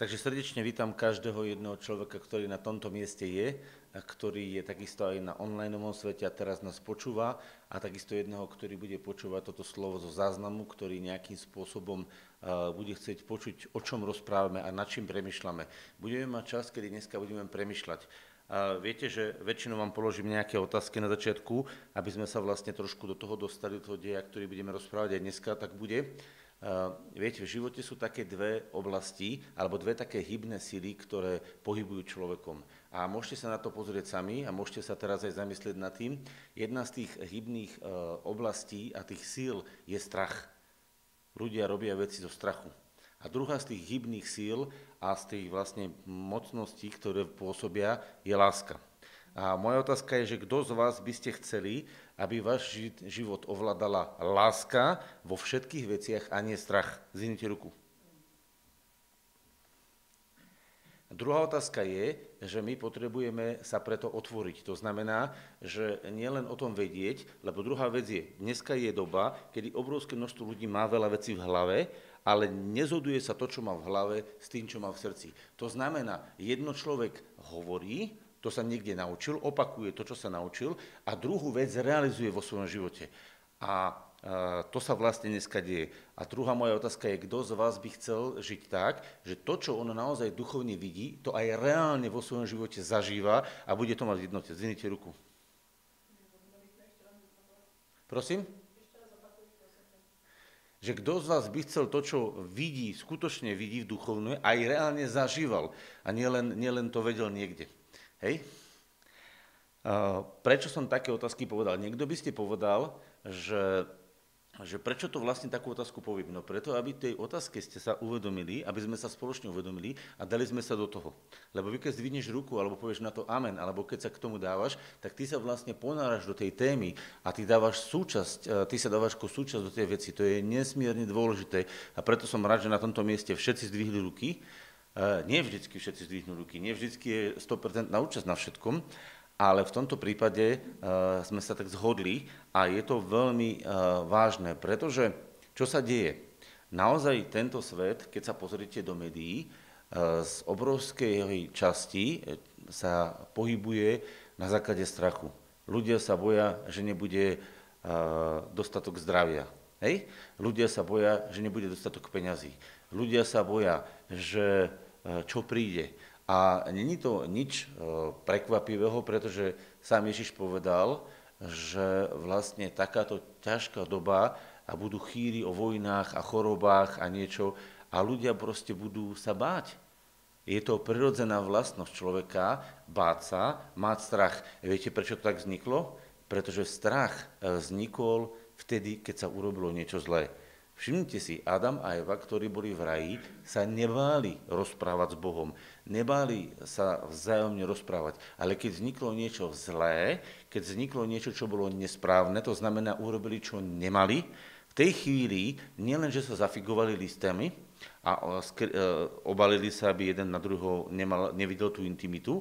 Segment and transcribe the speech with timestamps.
[0.00, 3.60] Takže srdečne vítam každého jedného človeka, ktorý na tomto mieste je,
[3.92, 7.36] a ktorý je takisto aj na online svete a teraz nás počúva
[7.68, 12.96] a takisto jedného, ktorý bude počúvať toto slovo zo záznamu, ktorý nejakým spôsobom uh, bude
[12.96, 15.68] chcieť počuť, o čom rozprávame a nad čím premyšľame.
[16.00, 18.00] Budeme mať čas, kedy dneska budeme premyšľať.
[18.48, 23.04] A viete, že väčšinou vám položím nejaké otázky na začiatku, aby sme sa vlastne trošku
[23.04, 26.16] do toho dostali, do toho deja, ktorý budeme rozprávať aj dneska, tak bude.
[26.60, 32.04] Uh, viete, v živote sú také dve oblasti, alebo dve také hybné síly, ktoré pohybujú
[32.04, 32.60] človekom.
[32.92, 36.20] A môžete sa na to pozrieť sami a môžete sa teraz aj zamyslieť nad tým.
[36.52, 40.52] Jedna z tých hybných uh, oblastí a tých síl je strach.
[41.32, 42.68] Ľudia robia veci zo strachu.
[43.20, 44.68] A druhá z tých hybných síl
[45.00, 48.76] a z tých vlastne mocností, ktoré pôsobia, je láska.
[49.34, 51.86] A moja otázka je, že kto z vás by ste chceli,
[52.18, 52.74] aby váš
[53.06, 56.98] život ovládala láska vo všetkých veciach a nie strach.
[57.14, 57.70] Zvinite ruku.
[61.10, 64.62] Druhá otázka je, že my potrebujeme sa preto otvoriť.
[64.62, 69.74] To znamená, že nielen o tom vedieť, lebo druhá vec je, dneska je doba, kedy
[69.74, 71.78] obrovské množstvo ľudí má veľa vecí v hlave,
[72.22, 75.34] ale nezhoduje sa to, čo má v hlave, s tým, čo má v srdci.
[75.58, 77.18] To znamená, jedno človek
[77.50, 80.74] hovorí, to sa niekde naučil, opakuje to, čo sa naučil
[81.04, 83.12] a druhú vec realizuje vo svojom živote.
[83.60, 83.92] A
[84.68, 85.88] to sa vlastne dneska deje.
[86.12, 89.80] A druhá moja otázka je, kto z vás by chcel žiť tak, že to, čo
[89.80, 94.16] on naozaj duchovne vidí, to aj reálne vo svojom živote zažíva a bude to mať
[94.20, 94.52] v jednote.
[94.52, 95.16] Zvinite ruku.
[98.08, 98.44] Prosím?
[100.80, 105.04] Že kto z vás by chcel to, čo vidí, skutočne vidí v duchovne, aj reálne
[105.04, 105.72] zažíval
[106.04, 107.68] a nielen, nielen to vedel niekde.
[108.20, 108.44] Hej?
[110.44, 111.80] Prečo som také otázky povedal?
[111.80, 112.92] Niekto by ste povedal,
[113.24, 113.88] že,
[114.60, 116.28] že prečo to vlastne takú otázku poviem?
[116.36, 120.44] No preto, aby tej otázke ste sa uvedomili, aby sme sa spoločne uvedomili a dali
[120.44, 121.16] sme sa do toho.
[121.56, 124.36] Lebo vy keď zdvihneš ruku, alebo povieš na to amen, alebo keď sa k tomu
[124.36, 126.92] dávaš, tak ty sa vlastne ponáraš do tej témy
[127.24, 130.12] a ty dávaš súčasť, e, ty sa dávaš ako súčasť do tej veci.
[130.12, 131.64] To je nesmierne dôležité
[131.96, 134.44] a preto som rád, že na tomto mieste všetci zdvihli ruky
[135.26, 138.82] nie vždycky všetci zdvihnú ruky, nie vždycky je 100% účasť na všetkom,
[139.40, 144.52] ale v tomto prípade uh, sme sa tak zhodli a je to veľmi uh, vážne,
[144.58, 145.14] pretože
[145.56, 146.18] čo sa deje?
[146.70, 149.50] Naozaj tento svet, keď sa pozrite do médií,
[150.22, 152.22] z obrovskej časti
[152.70, 153.98] sa pohybuje
[154.38, 155.34] na základe strachu.
[155.66, 157.42] Ľudia sa boja, že nebude
[158.54, 159.50] dostatok zdravia.
[159.82, 160.06] Hej?
[160.38, 162.54] Ľudia sa boja, že nebude dostatok peňazí.
[162.90, 164.68] Ľudia sa boja, že e,
[165.26, 165.94] čo príde.
[166.30, 171.06] A není to nič e, prekvapivého, pretože sám Ježiš povedal,
[171.40, 174.36] že vlastne takáto ťažká doba
[174.66, 177.56] a budú chýry o vojnách a chorobách a niečo
[177.90, 179.74] a ľudia proste budú sa báť.
[180.46, 183.42] Je to prirodzená vlastnosť človeka báť sa,
[183.78, 184.36] mať strach.
[184.66, 185.98] Viete, prečo to tak vzniklo?
[186.26, 190.30] Pretože strach e, vznikol vtedy, keď sa urobilo niečo zlé.
[190.80, 193.12] Všimnite si, Adam a Eva, ktorí boli v raji,
[193.44, 195.52] sa nebáli rozprávať s Bohom,
[195.84, 198.16] nebáli sa vzájomne rozprávať.
[198.40, 203.60] Ale keď vzniklo niečo zlé, keď vzniklo niečo, čo bolo nesprávne, to znamená, urobili, čo
[203.60, 204.24] nemali,
[204.70, 207.52] v tej chvíli nielen, že sa zafigovali listami
[208.00, 208.70] a e,
[209.28, 212.40] obalili sa, aby jeden na druhého nemal, nevidel tú intimitu,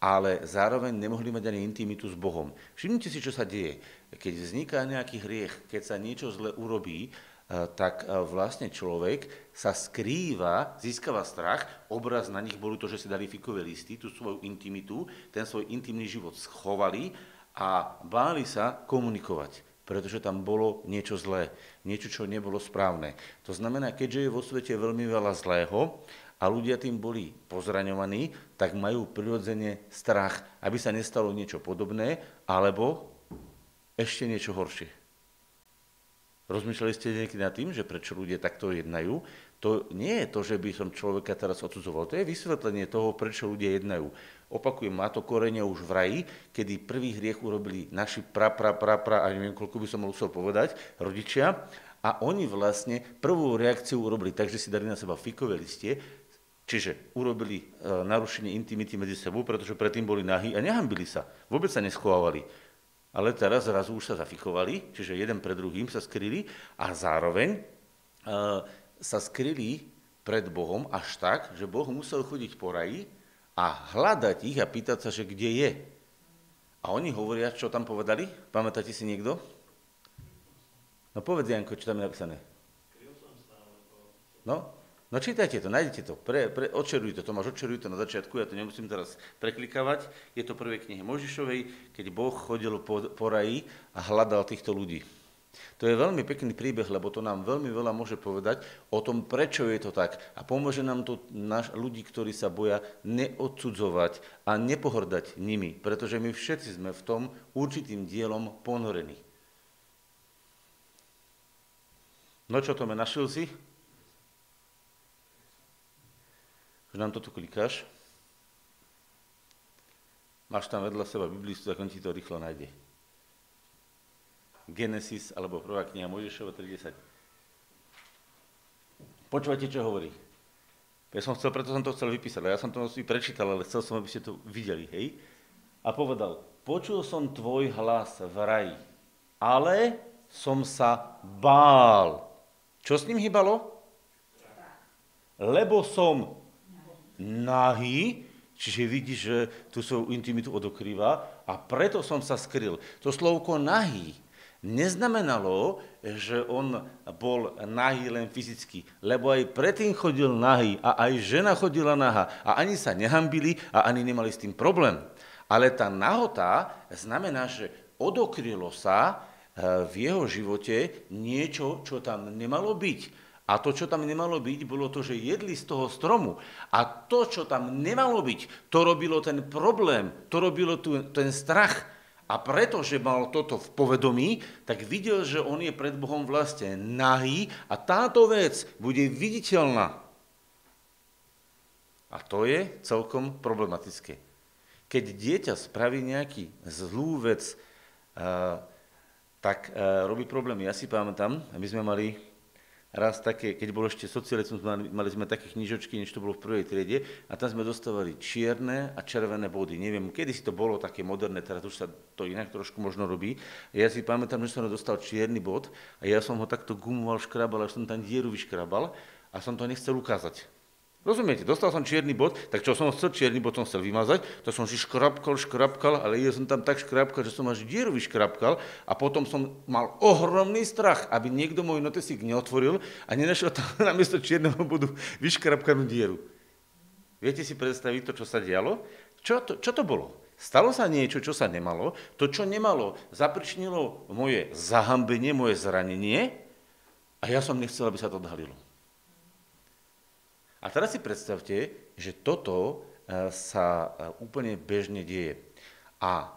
[0.00, 2.50] ale zároveň nemohli mať ani intimitu s Bohom.
[2.74, 3.78] Všimnite si, čo sa deje.
[4.10, 7.12] Keď vzniká nejaký hriech, keď sa niečo zle urobí,
[7.50, 13.10] tak e, vlastne človek sa skrýva, získava strach, obraz na nich boli to, že si
[13.10, 15.02] dali fikové listy, tú svoju intimitu,
[15.34, 17.10] ten svoj intimný život schovali
[17.58, 21.50] a báli sa komunikovať, pretože tam bolo niečo zlé,
[21.82, 23.18] niečo, čo nebolo správne.
[23.42, 26.06] To znamená, keďže je vo svete veľmi veľa zlého
[26.38, 33.10] a ľudia tým boli pozraňovaní, tak majú prirodzene strach, aby sa nestalo niečo podobné, alebo
[33.98, 34.99] ešte niečo horšie.
[36.50, 39.22] Rozmýšľali ste niekedy nad tým, že prečo ľudia takto jednajú?
[39.62, 42.10] To nie je to, že by som človeka teraz odsudzoval.
[42.10, 44.10] To je vysvetlenie toho, prečo ľudia jednajú.
[44.50, 46.18] Opakujem, má to korene už v raji,
[46.50, 50.26] kedy prvý hriech urobili naši pra, pra, pra, pra, a neviem, koľko by som musel
[50.26, 51.70] povedať, rodičia.
[52.02, 56.00] A oni vlastne prvú reakciu urobili tak, že si dali na seba fikové listie,
[56.66, 61.28] čiže urobili e, narušenie intimity medzi sebou, pretože predtým boli nahí a nehambili sa.
[61.46, 62.42] Vôbec sa neschovávali
[63.10, 66.46] ale teraz zrazu už sa zafichovali, čiže jeden pred druhým sa skryli
[66.78, 67.58] a zároveň
[68.26, 68.62] uh,
[69.02, 69.82] sa skryli
[70.22, 73.10] pred Bohom až tak, že Boh musel chodiť po raji
[73.58, 75.70] a hľadať ich a pýtať sa, že kde je.
[76.80, 78.24] A oni hovoria, čo tam povedali?
[78.54, 79.36] Pamätáte si niekto?
[81.12, 82.36] No povedz, Janko, čo tam je napísané.
[84.46, 84.79] No,
[85.10, 88.46] No čítajte to, nájdete to, pre, pre, odčeruj to, Tomáš, odčeruj to na začiatku, ja
[88.46, 90.06] to nemusím teraz preklikávať.
[90.38, 91.66] Je to prvé knihe Možišovej,
[91.98, 95.02] keď Boh chodil po, po raji a hľadal týchto ľudí.
[95.82, 98.62] To je veľmi pekný príbeh, lebo to nám veľmi veľa môže povedať
[98.94, 100.14] o tom, prečo je to tak.
[100.38, 106.30] A pomôže nám to naš, ľudí, ktorí sa boja neodsudzovať a nepohrdať nimi, pretože my
[106.30, 107.22] všetci sme v tom
[107.58, 109.18] určitým dielom ponorení.
[112.46, 113.50] No čo, Tome, našiel si?
[116.90, 117.86] Že nám toto klikáš,
[120.50, 122.66] máš tam vedľa seba Biblistu, tak on ti to rýchlo nájde.
[124.70, 126.94] Genesis, alebo prvá kniha Mojžišova 3.10.
[129.30, 130.10] Počúvajte, čo hovorí.
[131.10, 133.82] Ja som chcel, preto som to chcel vypísať, ja som to si prečítal, ale chcel
[133.82, 135.18] som, aby ste to videli, hej?
[135.82, 138.76] A povedal, počul som tvoj hlas v raji,
[139.42, 139.98] ale
[140.30, 142.30] som sa bál.
[142.86, 143.74] Čo s ním hýbalo?
[145.40, 146.39] Lebo som
[147.20, 148.24] nahý,
[148.56, 152.80] čiže vidí, že tu svoju intimitu odokrýva a preto som sa skryl.
[153.04, 154.16] To slovko nahý
[154.60, 156.84] neznamenalo, že on
[157.16, 162.60] bol nahý len fyzicky, lebo aj predtým chodil nahý a aj žena chodila nahá a
[162.60, 165.00] ani sa nehambili a ani nemali s tým problém.
[165.50, 169.24] Ale tá nahota znamená, že odokrylo sa
[169.56, 173.00] eh, v jeho živote niečo, čo tam nemalo byť.
[173.50, 176.38] A to, čo tam nemalo byť, bolo to, že jedli z toho stromu.
[176.70, 181.82] A to, čo tam nemalo byť, to robilo ten problém, to robilo tu, ten strach.
[182.30, 187.50] A pretože mal toto v povedomí, tak videl, že on je pred Bohom vlastne nahý
[187.66, 189.98] a táto vec bude viditeľná.
[192.14, 194.14] A to je celkom problematické.
[194.86, 197.58] Keď dieťa spraví nejaký zlú vec,
[199.42, 199.74] tak
[200.06, 200.70] robí problémy.
[200.70, 202.29] Ja si pamätám, my sme mali
[202.90, 206.42] raz také, keď bol ešte socializmus, mali, mali sme také knižočky, než to bolo v
[206.42, 206.98] prvej triede,
[207.30, 209.78] a tam sme dostávali čierne a červené body.
[209.78, 213.38] Neviem, kedy si to bolo také moderné, teraz už sa to inak trošku možno robí.
[213.70, 215.70] Ja si pamätám, že som dostal čierny bod
[216.02, 218.90] a ja som ho takto gumoval, škrabal, až som tam dieru vyškrabal
[219.30, 220.59] a som to nechcel ukázať.
[221.00, 224.52] Rozumiete, dostal som čierny bod, tak čo som chcel, čierny bod som chcel vymazať, to
[224.52, 228.60] som si škrapkal, škrapkal, ale ja som tam tak škrapkal, že som až dieru vyškrapkal
[228.84, 234.20] a potom som mal ohromný strach, aby niekto môj notesík neotvoril a nenašiel tam namiesto
[234.20, 234.92] čierneho bodu
[235.24, 236.20] vyškrapkanú dieru.
[237.16, 238.84] Viete si predstaviť to, čo sa dialo?
[239.24, 240.20] Čo to, čo to bolo?
[240.36, 241.96] Stalo sa niečo, čo sa nemalo.
[242.20, 246.32] To, čo nemalo, zapričnilo moje zahambenie, moje zranenie
[247.20, 248.52] a ja som nechcel, aby sa to odhalilo.
[250.60, 255.40] A teraz si predstavte, že toto e, sa e, úplne bežne deje.
[256.00, 256.28] A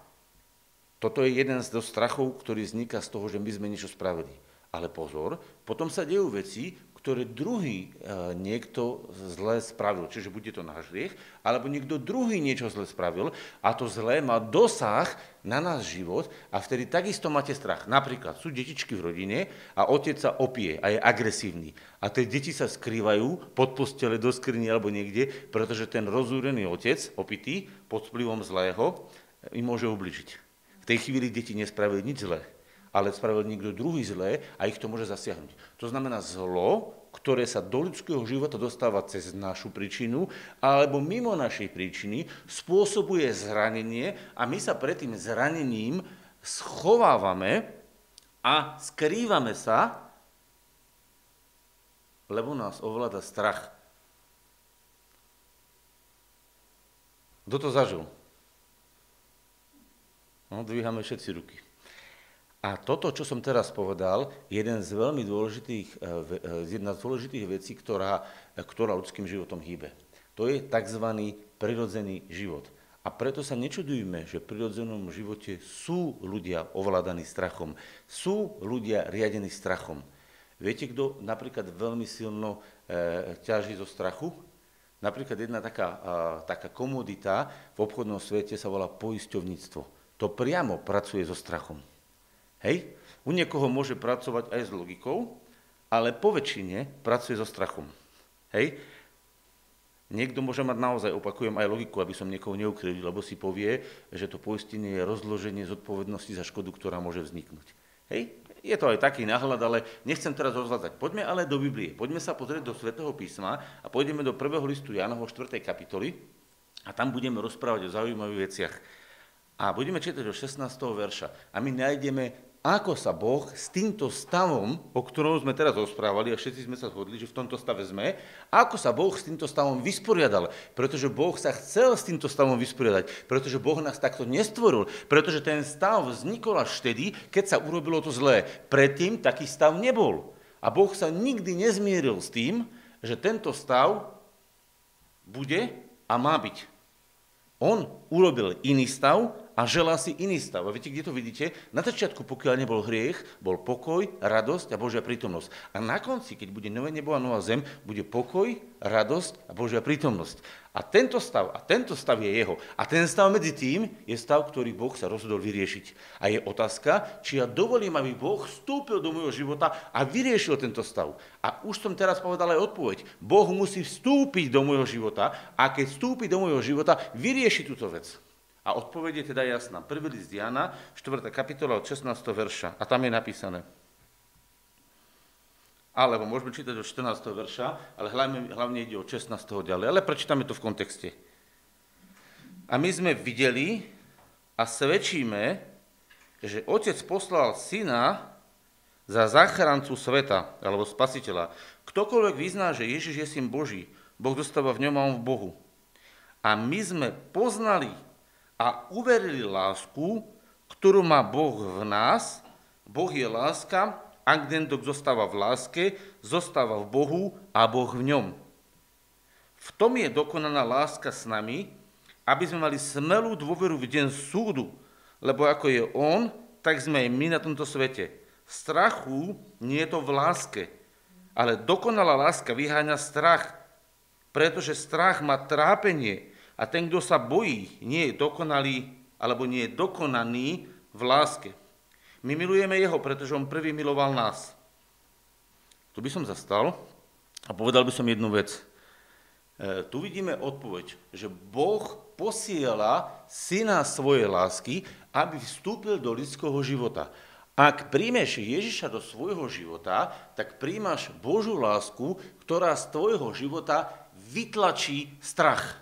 [1.04, 4.32] toto je jeden z strachov, ktorý vzniká z toho, že my sme niečo spravili.
[4.72, 5.38] Ale pozor,
[5.68, 6.74] potom sa dejú veci,
[7.04, 10.08] ktoré druhý e, niekto zle spravil.
[10.08, 11.12] Čiže bude to náš hriech,
[11.44, 15.12] alebo niekto druhý niečo zle spravil a to zlé má dosah
[15.44, 17.92] na nás život a vtedy takisto máte strach.
[17.92, 21.76] Napríklad sú detičky v rodine a otec sa opie a je agresívny.
[22.00, 27.04] A tie deti sa skrývajú pod postele, do skriny alebo niekde, pretože ten rozúrený otec,
[27.20, 29.12] opitý, pod vplyvom zlého,
[29.52, 30.30] im môže ubližiť.
[30.80, 32.53] V tej chvíli deti nespravili nič zlé
[32.94, 35.82] ale spravil niekto druhý zlé a ich to môže zasiahnuť.
[35.82, 40.30] To znamená zlo, ktoré sa do ľudského života dostáva cez našu príčinu
[40.62, 46.06] alebo mimo našej príčiny, spôsobuje zranenie a my sa pred tým zranením
[46.46, 47.66] schovávame
[48.46, 50.10] a skrývame sa,
[52.30, 53.74] lebo nás ovláda strach.
[57.50, 58.04] Kto to zažil?
[60.52, 61.63] No, dvíhame všetci ruky.
[62.64, 67.04] A toto, čo som teraz povedal, je jeden z veľmi dôležitých, eh, eh, jedna z
[67.04, 68.24] dôležitých vecí, ktorá,
[68.56, 69.92] ktorá ľudským životom hýbe.
[70.40, 71.06] To je tzv.
[71.60, 72.72] prirodzený život.
[73.04, 77.76] A preto sa nečudujme, že v prirodzenom živote sú ľudia ovládaní strachom,
[78.08, 80.00] sú ľudia riadení strachom.
[80.56, 84.32] Viete, kto napríklad veľmi silno e, ťaží zo strachu?
[85.04, 85.98] Napríklad jedna taká, e,
[86.48, 89.82] taká komodita v obchodnom svete sa volá poisťovníctvo.
[90.24, 91.84] To priamo pracuje so strachom.
[92.64, 92.90] Hej?
[93.28, 95.38] U niekoho môže pracovať aj s logikou,
[95.94, 97.86] ale po väčšine pracuje so strachom.
[98.56, 98.80] Hej?
[100.14, 103.82] Niekto môže mať naozaj, opakujem, aj logiku, aby som niekoho neukrivil, lebo si povie,
[104.14, 107.68] že to poistenie je rozloženie zodpovednosti za škodu, ktorá môže vzniknúť.
[108.14, 108.34] Hej?
[108.64, 109.78] Je to aj taký náhľad, ale
[110.08, 110.96] nechcem teraz rozvádzať.
[110.96, 111.92] Poďme ale do Biblie.
[111.92, 115.60] Poďme sa pozrieť do Svetého písma a pôjdeme do prvého listu Jánovo 4.
[115.60, 116.16] kapitoly
[116.88, 118.74] a tam budeme rozprávať o zaujímavých veciach.
[119.60, 120.62] A budeme čítať do 16.
[120.80, 121.28] verša.
[121.52, 126.40] A my nájdeme ako sa Boh s týmto stavom, o ktorom sme teraz rozprávali a
[126.40, 128.16] všetci sme sa zhodli, že v tomto stave sme,
[128.48, 130.48] ako sa Boh s týmto stavom vysporiadal.
[130.72, 135.60] Pretože Boh sa chcel s týmto stavom vysporiadať, pretože Boh nás takto nestvoril, pretože ten
[135.68, 138.48] stav vznikol až vtedy, keď sa urobilo to zlé.
[138.72, 140.32] Predtým taký stav nebol.
[140.64, 142.64] A Boh sa nikdy nezmieril s tým,
[143.04, 144.16] že tento stav
[145.28, 145.68] bude
[146.08, 146.64] a má byť.
[147.60, 150.66] On urobil iný stav a želá si iný stav.
[150.66, 151.54] A viete, kde to vidíte?
[151.70, 155.50] Na začiatku, pokiaľ nebol hriech, bol pokoj, radosť a Božia prítomnosť.
[155.74, 159.80] A na konci, keď bude nové nebo a nová zem, bude pokoj, radosť a Božia
[159.80, 160.42] prítomnosť.
[160.74, 162.58] A tento stav, a tento stav je jeho.
[162.74, 166.18] A ten stav medzi tým je stav, ktorý Boh sa rozhodol vyriešiť.
[166.18, 170.82] A je otázka, či ja dovolím, aby Boh vstúpil do môjho života a vyriešil tento
[170.82, 171.14] stav.
[171.46, 173.06] A už som teraz povedal aj odpoveď.
[173.22, 178.18] Boh musí vstúpiť do môjho života a keď vstúpi do môjho života, vyrieši túto vec.
[178.64, 179.84] A odpoveď je teda jasná.
[179.84, 181.20] Prvý list Jana, 4.
[181.36, 182.08] kapitola od 16.
[182.32, 182.80] verša.
[182.80, 183.60] A tam je napísané.
[185.94, 187.22] Alebo môžeme čítať od 14.
[187.38, 189.30] verša, ale hlavne, hlavne ide od 16.
[189.68, 189.88] ďalej.
[189.92, 191.12] Ale prečítame to v kontexte.
[192.72, 193.84] A my sme videli
[194.56, 195.60] a svedčíme,
[196.40, 198.32] že Otec poslal Syna
[199.06, 201.52] za záchrancu sveta, alebo spasiteľa.
[201.84, 205.52] Ktokoľvek vyzná, že Ježiš je syn Boží, Boh dostáva v ňom a on v Bohu.
[206.40, 207.92] A my sme poznali
[208.58, 210.24] a uverili lásku,
[210.72, 212.42] ktorú má Boh v nás.
[212.84, 215.84] Boh je láska, ak ten, kto zostáva v láske,
[216.24, 218.26] zostáva v Bohu a Boh v ňom.
[219.64, 221.72] V tom je dokonaná láska s nami,
[222.28, 224.72] aby sme mali smelú dôveru v deň súdu,
[225.24, 226.28] lebo ako je On,
[226.64, 228.12] tak sme aj my na tomto svete.
[228.44, 230.64] Strachu nie je to v láske,
[231.32, 233.56] ale dokonalá láska vyháňa strach,
[234.36, 239.76] pretože strach má trápenie, a ten, kto sa bojí, nie je dokonalý, alebo nie je
[239.76, 241.52] dokonaný v láske.
[242.24, 244.56] My milujeme Jeho, pretože On prvý miloval nás.
[245.94, 246.78] Tu by som zastal
[247.46, 248.64] a povedal by som jednu vec.
[249.60, 251.84] E, tu vidíme odpoveď, že Boh
[252.18, 257.14] posiela syna svojej lásky, aby vstúpil do lidského života.
[257.54, 263.94] Ak príjmeš Ježiša do svojho života, tak príjmaš Božú lásku, ktorá z tvojho života
[264.34, 265.78] vytlačí strach.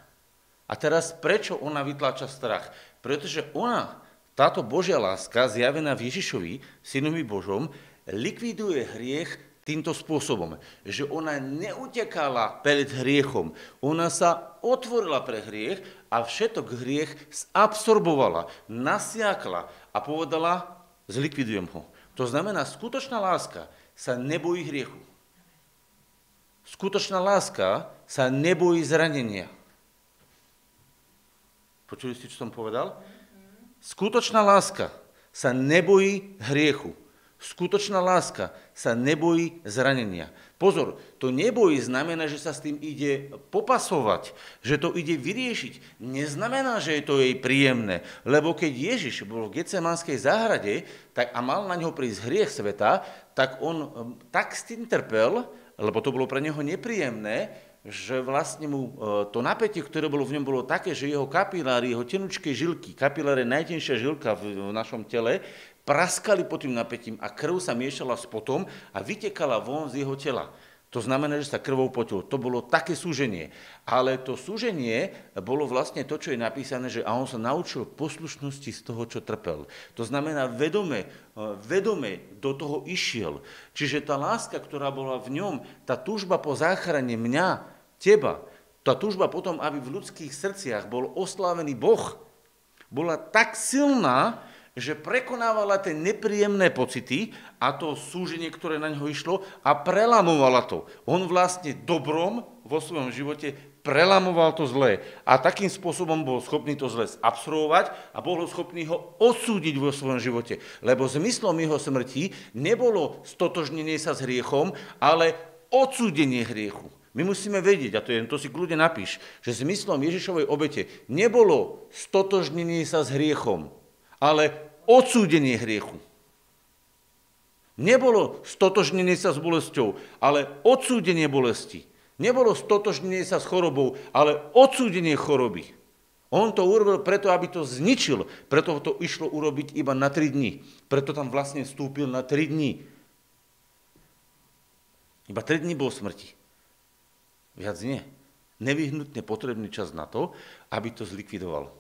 [0.72, 2.72] A teraz prečo ona vytláča strach?
[3.04, 4.00] Pretože ona,
[4.40, 7.68] táto Božia láska, zjavená v Ježišovi, synovi Božom,
[8.08, 9.36] likviduje hriech
[9.68, 17.12] týmto spôsobom, že ona neutekala pred hriechom, ona sa otvorila pre hriech a všetok hriech
[17.30, 21.86] zabsorbovala, nasiakla a povedala, zlikvidujem ho.
[22.18, 24.98] To znamená, skutočná láska sa nebojí hriechu.
[26.66, 29.52] Skutočná láska sa nebojí zranenia.
[31.92, 32.96] Počuli ste, čo som povedal?
[33.84, 34.96] Skutočná láska
[35.36, 36.96] sa nebojí hriechu.
[37.36, 40.32] Skutočná láska sa nebojí zranenia.
[40.56, 44.32] Pozor, to nebojí znamená, že sa s tým ide popasovať,
[44.64, 46.00] že to ide vyriešiť.
[46.00, 51.44] Neznamená, že je to jej príjemné, lebo keď Ježiš bol v Getsemanskej záhrade tak, a
[51.44, 53.04] mal na ňo prísť hriech sveta,
[53.36, 55.44] tak on hm, tak s trpel,
[55.82, 60.38] lebo to bolo pre neho nepríjemné, že vlastne mu e, to napätie, ktoré bolo v
[60.38, 64.70] ňom, bolo také, že jeho kapiláry, jeho tenučké žilky, kapilár je najtenšia žilka v, v
[64.70, 65.42] našom tele,
[65.82, 70.14] praskali pod tým napätím a krv sa miešala s potom a vytekala von z jeho
[70.14, 70.54] tela.
[70.92, 72.20] To znamená, že sa krvou potil.
[72.20, 73.56] To bolo také súženie.
[73.88, 78.72] Ale to súženie bolo vlastne to, čo je napísané, že a on sa naučil poslušnosti
[78.76, 79.72] z toho, čo trpel.
[79.96, 81.08] To znamená, vedome, e,
[81.64, 83.40] vedome do toho išiel.
[83.72, 85.56] Čiže tá láska, ktorá bola v ňom,
[85.88, 87.64] tá túžba po záchrane mňa,
[87.96, 88.44] teba,
[88.84, 92.20] tá túžba potom, aby v ľudských srdciach bol oslávený Boh,
[92.92, 99.44] bola tak silná, že prekonávala tie nepríjemné pocity a to súženie, ktoré na ňo išlo
[99.68, 100.88] a prelamovala to.
[101.04, 103.52] On vlastne dobrom vo svojom živote
[103.82, 109.18] prelamoval to zlé a takým spôsobom bol schopný to zlé absorbovať a bol schopný ho
[109.20, 110.64] odsúdiť vo svojom živote.
[110.80, 114.72] Lebo zmyslom jeho smrti nebolo stotožnenie sa s hriechom,
[115.04, 115.36] ale
[115.68, 116.88] odsúdenie hriechu.
[117.12, 121.92] My musíme vedieť, a to, je, to si kľudne napíš, že zmyslom Ježišovej obete nebolo
[121.92, 123.68] stotožnenie sa s hriechom,
[124.22, 124.54] ale
[124.86, 125.98] odsúdenie hriechu.
[127.82, 131.90] Nebolo stotožnenie sa s bolesťou, ale odsúdenie bolesti.
[132.22, 135.74] Nebolo stotožnenie sa s chorobou, ale odsúdenie choroby.
[136.30, 138.30] On to urobil preto, aby to zničil.
[138.48, 140.64] Preto to išlo urobiť iba na 3 dní.
[140.88, 142.86] Preto tam vlastne vstúpil na 3 dní.
[145.28, 146.32] Iba 3 dní bol smrti.
[147.60, 148.00] Viac nie.
[148.62, 150.32] Nevyhnutne potrebný čas na to,
[150.72, 151.74] aby to zlikvidoval.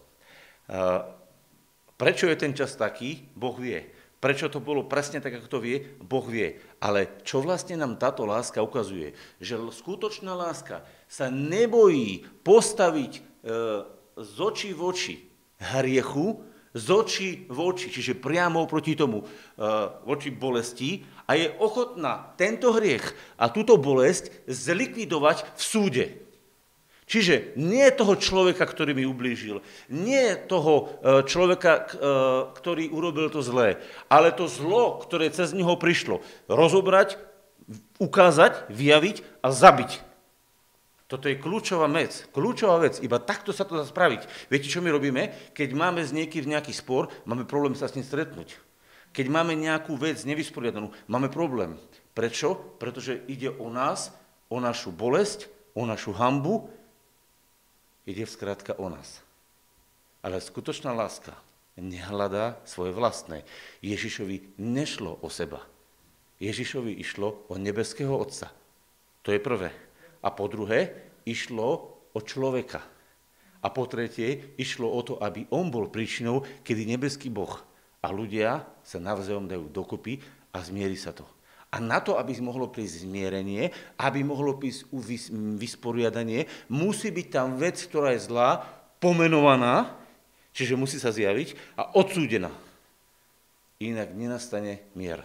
[2.02, 3.30] Prečo je ten čas taký?
[3.38, 3.86] Boh vie.
[4.18, 6.58] Prečo to bolo presne tak, ako to vie, Boh vie.
[6.82, 9.14] Ale čo vlastne nám táto láska ukazuje?
[9.38, 13.22] Že skutočná láska sa nebojí postaviť e,
[14.18, 15.16] z očí v oči
[15.62, 16.42] hriechu,
[16.74, 19.26] z očí v oči, čiže priamo proti tomu, e,
[20.02, 26.06] voči bolesti a je ochotná tento hriech a túto bolesť zlikvidovať v súde.
[27.12, 29.60] Čiže nie toho človeka, ktorý mi ublížil,
[29.92, 31.86] nie toho e, človeka, e,
[32.56, 37.20] ktorý urobil to zlé, ale to zlo, ktoré cez neho prišlo, rozobrať,
[38.00, 39.92] ukázať, vyjaviť a zabiť.
[41.12, 42.32] Toto je kľúčová vec.
[42.32, 43.04] Kľúčová vec.
[43.04, 44.48] Iba takto sa to dá spraviť.
[44.48, 45.52] Viete, čo my robíme?
[45.52, 48.56] Keď máme s niekým nejaký spor, máme problém sa s ním stretnúť.
[49.12, 51.76] Keď máme nejakú vec nevysporiadanú, máme problém.
[52.16, 52.56] Prečo?
[52.80, 54.16] Pretože ide o nás,
[54.48, 56.72] o našu bolesť, o našu hambu,
[58.12, 59.24] Ide zkrátka o nás.
[60.20, 61.32] Ale skutočná láska
[61.80, 63.48] nehľadá svoje vlastné.
[63.80, 65.64] Ježišovi nešlo o seba.
[66.44, 68.52] Ježišovi išlo o nebeského Otca.
[69.24, 69.72] To je prvé.
[70.20, 72.84] A po druhé, išlo o človeka.
[73.64, 77.64] A po tretie, išlo o to, aby on bol príčinou, kedy nebeský Boh
[78.04, 80.20] a ľudia sa navzájom dajú dokopy
[80.52, 81.24] a zmieri sa to.
[81.72, 84.92] A na to, aby mohlo prísť zmierenie, aby mohlo prísť
[85.56, 88.60] vysporiadanie, musí byť tam vec, ktorá je zlá,
[89.00, 89.96] pomenovaná,
[90.52, 92.52] čiže musí sa zjaviť a odsúdená.
[93.80, 95.24] Inak nenastane mier.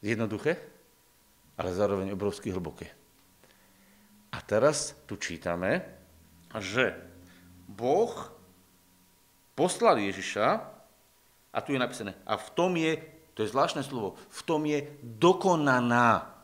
[0.00, 0.56] Jednoduché,
[1.60, 2.88] ale zároveň obrovsky hlboké.
[4.30, 5.84] A teraz tu čítame,
[6.56, 6.96] že
[7.68, 8.14] Boh
[9.52, 10.79] poslal Ježiša,
[11.50, 12.98] a tu je napísané, a v tom je,
[13.34, 16.40] to je zvláštne slovo, v tom je dokonaná.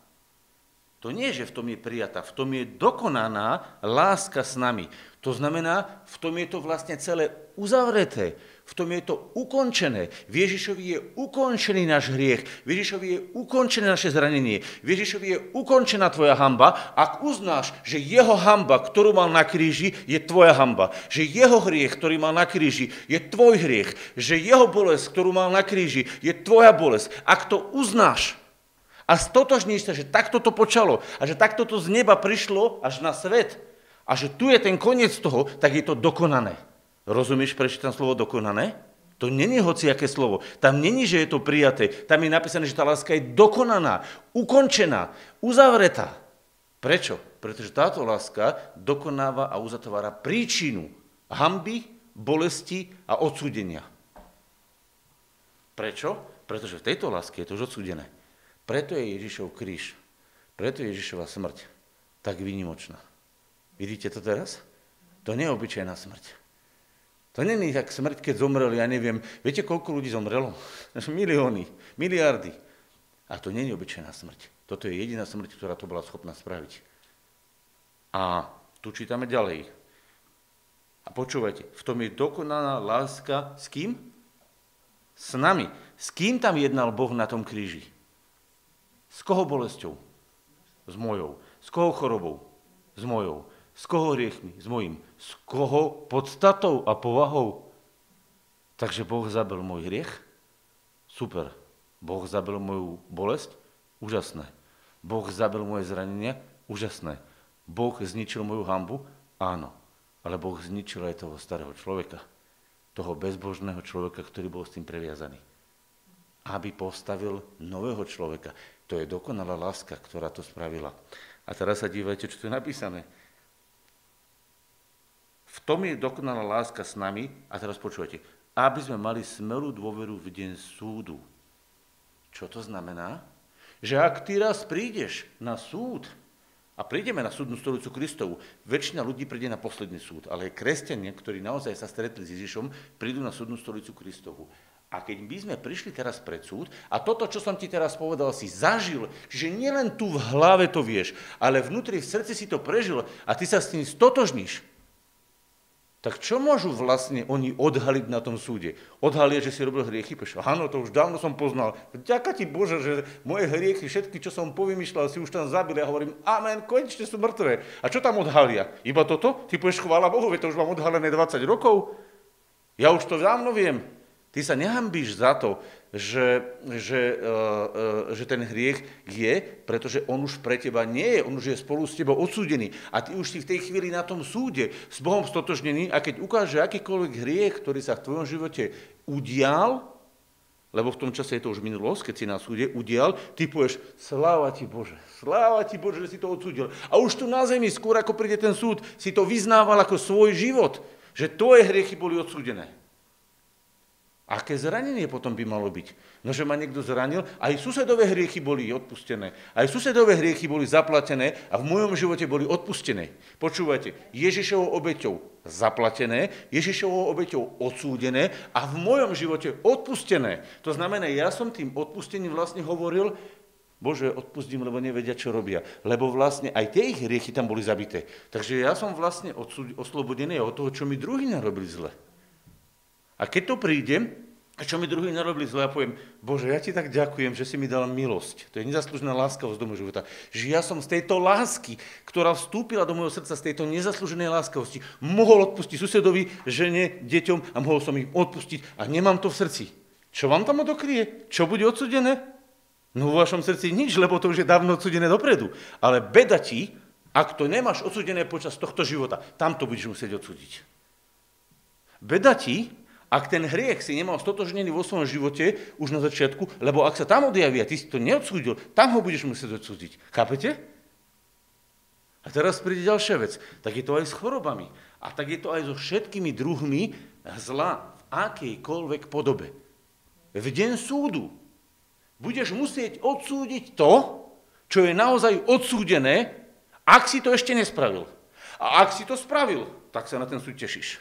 [1.04, 4.90] To nie že v tom je prijatá, v tom je dokonaná láska s nami.
[5.26, 10.06] To znamená, v tom je to vlastne celé uzavreté, v tom je to ukončené.
[10.30, 15.38] V Ježišovi je ukončený náš hriech, v Ježišovi je ukončené naše zranenie, v Ježišovi je
[15.50, 20.94] ukončená tvoja hamba, ak uznáš, že jeho hamba, ktorú mal na kríži, je tvoja hamba,
[21.10, 25.50] že jeho hriech, ktorý mal na kríži, je tvoj hriech, že jeho bolesť, ktorú mal
[25.50, 27.10] na kríži, je tvoja bolesť.
[27.26, 28.38] Ak to uznáš,
[29.10, 33.02] a stotožníš sa, že takto to počalo a že takto to z neba prišlo až
[33.02, 33.65] na svet
[34.06, 36.54] a že tu je ten koniec toho, tak je to dokonané.
[37.06, 38.78] Rozumieš, prečo tam slovo dokonané?
[39.18, 40.44] To není hociaké slovo.
[40.60, 41.88] Tam není, že je to prijaté.
[41.88, 44.04] Tam je napísané, že tá láska je dokonaná,
[44.36, 46.14] ukončená, uzavretá.
[46.78, 47.16] Prečo?
[47.40, 50.92] Pretože táto láska dokonáva a uzatvára príčinu
[51.32, 53.82] hamby, bolesti a odsúdenia.
[55.76, 56.16] Prečo?
[56.46, 58.06] Pretože v tejto láske je to už odsúdené.
[58.66, 59.94] Preto je Ježišov kríž,
[60.58, 61.66] preto je Ježišova smrť
[62.22, 62.98] tak výnimočná.
[63.76, 64.60] Vidíte to teraz?
[65.28, 66.24] To nie je obyčajná smrť.
[67.36, 70.56] To není tak smrť, keď zomreli, ja neviem, viete, koľko ľudí zomrelo?
[70.96, 71.68] Milióny,
[72.00, 72.54] miliardy.
[73.28, 74.48] A to není obyčajná smrť.
[74.64, 76.80] Toto je jediná smrť, ktorá to bola schopná spraviť.
[78.16, 78.48] A
[78.80, 79.68] tu čítame ďalej.
[81.04, 83.98] A počúvajte, v tom je dokonaná láska s kým?
[85.12, 85.68] S nami.
[86.00, 87.84] S kým tam jednal Boh na tom kríži?
[89.12, 89.94] S koho bolesťou?
[90.88, 91.36] S mojou.
[91.60, 92.48] S koho chorobou?
[92.96, 93.44] S mojou.
[93.76, 94.56] S koho hriechmi?
[94.56, 94.96] S mojim.
[95.20, 97.68] S koho podstatou a povahou?
[98.80, 100.08] Takže Boh zabil môj hriech?
[101.12, 101.52] Super.
[102.00, 103.52] Boh zabil moju bolesť?
[104.00, 104.48] Úžasné.
[105.04, 106.40] Boh zabil moje zranenia?
[106.72, 107.20] Úžasné.
[107.68, 109.04] Boh zničil moju hambu?
[109.36, 109.76] Áno.
[110.24, 112.24] Ale Boh zničil aj toho starého človeka.
[112.96, 115.36] Toho bezbožného človeka, ktorý bol s tým previazaný.
[116.48, 118.56] Aby postavil nového človeka.
[118.88, 120.96] To je dokonalá láska, ktorá to spravila.
[121.44, 123.04] A teraz sa dívajte, čo tu je napísané.
[125.56, 128.20] V tom je dokonalá láska s nami, a teraz počúvate,
[128.52, 131.16] aby sme mali smelú dôveru v deň súdu.
[132.28, 133.24] Čo to znamená?
[133.80, 136.04] Že ak ty raz prídeš na súd,
[136.76, 138.36] a prídeme na súdnu stolicu Kristovu,
[138.68, 142.68] väčšina ľudí príde na posledný súd, ale kresťania, ktorí naozaj sa stretli s Ježišom,
[143.00, 144.44] prídu na súdnu stolicu Kristovu.
[144.92, 148.28] A keď by sme prišli teraz pred súd a toto, čo som ti teraz povedal,
[148.36, 152.60] si zažil, čiže nielen tu v hlave to vieš, ale vnútri v srdci si to
[152.60, 154.60] prežil a ty sa s tým stotožníš,
[156.06, 158.78] tak čo môžu vlastne oni odhaliť na tom súde?
[159.02, 160.14] Odhalia, že si robil hriechy?
[160.14, 161.74] Pešo, áno, to už dávno som poznal.
[161.90, 162.92] Ďaká ti Bože, že
[163.26, 165.82] moje hriechy, všetky, čo som povymýšľal, si už tam zabili.
[165.82, 167.66] Ja hovorím, amen, konečne sú mŕtve.
[167.82, 168.70] A čo tam odhalia?
[168.86, 169.50] Iba toto?
[169.50, 171.98] Ty povieš, chvála Bohu, to už mám odhalené 20 rokov.
[172.78, 173.95] Ja už to dávno viem.
[174.36, 175.56] Ty sa nehambíš za to,
[175.96, 176.44] že,
[176.76, 181.40] že, uh, uh, že ten hriech je, pretože on už pre teba nie je, on
[181.40, 182.68] už je spolu s tebou odsúdený.
[182.92, 186.20] A ty už si v tej chvíli na tom súde s Bohom stotožnený a keď
[186.20, 188.76] ukáže akýkoľvek hriech, ktorý sa v tvojom živote
[189.08, 189.88] udial,
[190.76, 193.80] lebo v tom čase je to už minulosť, keď si na súde udial, ty povieš,
[193.96, 196.68] sláva ti Bože, sláva ti Bože, že si to odsúdil.
[196.92, 200.36] A už tu na zemi, skôr ako príde ten súd, si to vyznával ako svoj
[200.36, 200.84] život,
[201.16, 202.68] že tvoje hriechy boli odsúdené.
[204.26, 205.94] Aké zranenie potom by malo byť?
[206.26, 211.46] No, že ma niekto zranil, aj susedové hriechy boli odpustené, aj susedové hriechy boli zaplatené
[211.46, 213.14] a v mojom živote boli odpustené.
[213.38, 215.14] Počúvajte, Ježišovou obeťou
[215.46, 220.42] zaplatené, Ježišovou obeťou odsúdené a v mojom živote odpustené.
[220.66, 223.14] To znamená, ja som tým odpustením vlastne hovoril,
[223.76, 225.60] Bože, odpustím, lebo nevedia, čo robia.
[225.84, 228.08] Lebo vlastne aj tie ich hriechy tam boli zabité.
[228.32, 229.36] Takže ja som vlastne
[229.76, 231.92] oslobodený od toho, čo mi druhý narobili zle.
[233.16, 234.26] A keď to prídem,
[234.56, 237.60] a čo mi druhý narobili zle, ja poviem, Bože, ja ti tak ďakujem, že si
[237.60, 238.48] mi dal milosť.
[238.52, 240.08] To je nezaslúžená láskavosť do môjho života.
[240.32, 241.76] Že ja som z tejto lásky,
[242.08, 247.58] ktorá vstúpila do môjho srdca, z tejto nezaslúženej láskavosti, mohol odpustiť susedovi, žene, deťom a
[247.60, 249.64] mohol som ich odpustiť a nemám to v srdci.
[250.08, 251.28] Čo vám tam odokrie?
[251.28, 252.16] Čo bude odsudené?
[252.96, 255.52] No vo vašom srdci nič, lebo to už je dávno odsudené dopredu.
[255.84, 256.72] Ale beda ti,
[257.12, 260.64] ak to nemáš odsudené počas tohto života, tam to budeš musieť odsúdiť.
[262.00, 262.72] Beda ti,
[263.06, 267.06] ak ten hriech si nemal stotožnený vo svojom živote už na začiatku, lebo ak sa
[267.06, 269.98] tam odjaví a ty si to neodsúdil, tam ho budeš musieť odsúdiť.
[270.10, 270.58] Chápete?
[272.26, 273.38] A teraz príde ďalšia vec.
[273.62, 274.66] Tak je to aj s chorobami.
[274.98, 276.98] A tak je to aj so všetkými druhmi
[277.38, 279.54] zla v akejkoľvek podobe.
[280.34, 281.30] V deň súdu
[282.18, 284.26] budeš musieť odsúdiť to,
[284.66, 286.34] čo je naozaj odsúdené,
[286.82, 288.10] ak si to ešte nespravil.
[288.58, 290.98] A ak si to spravil, tak sa na ten súd tešíš.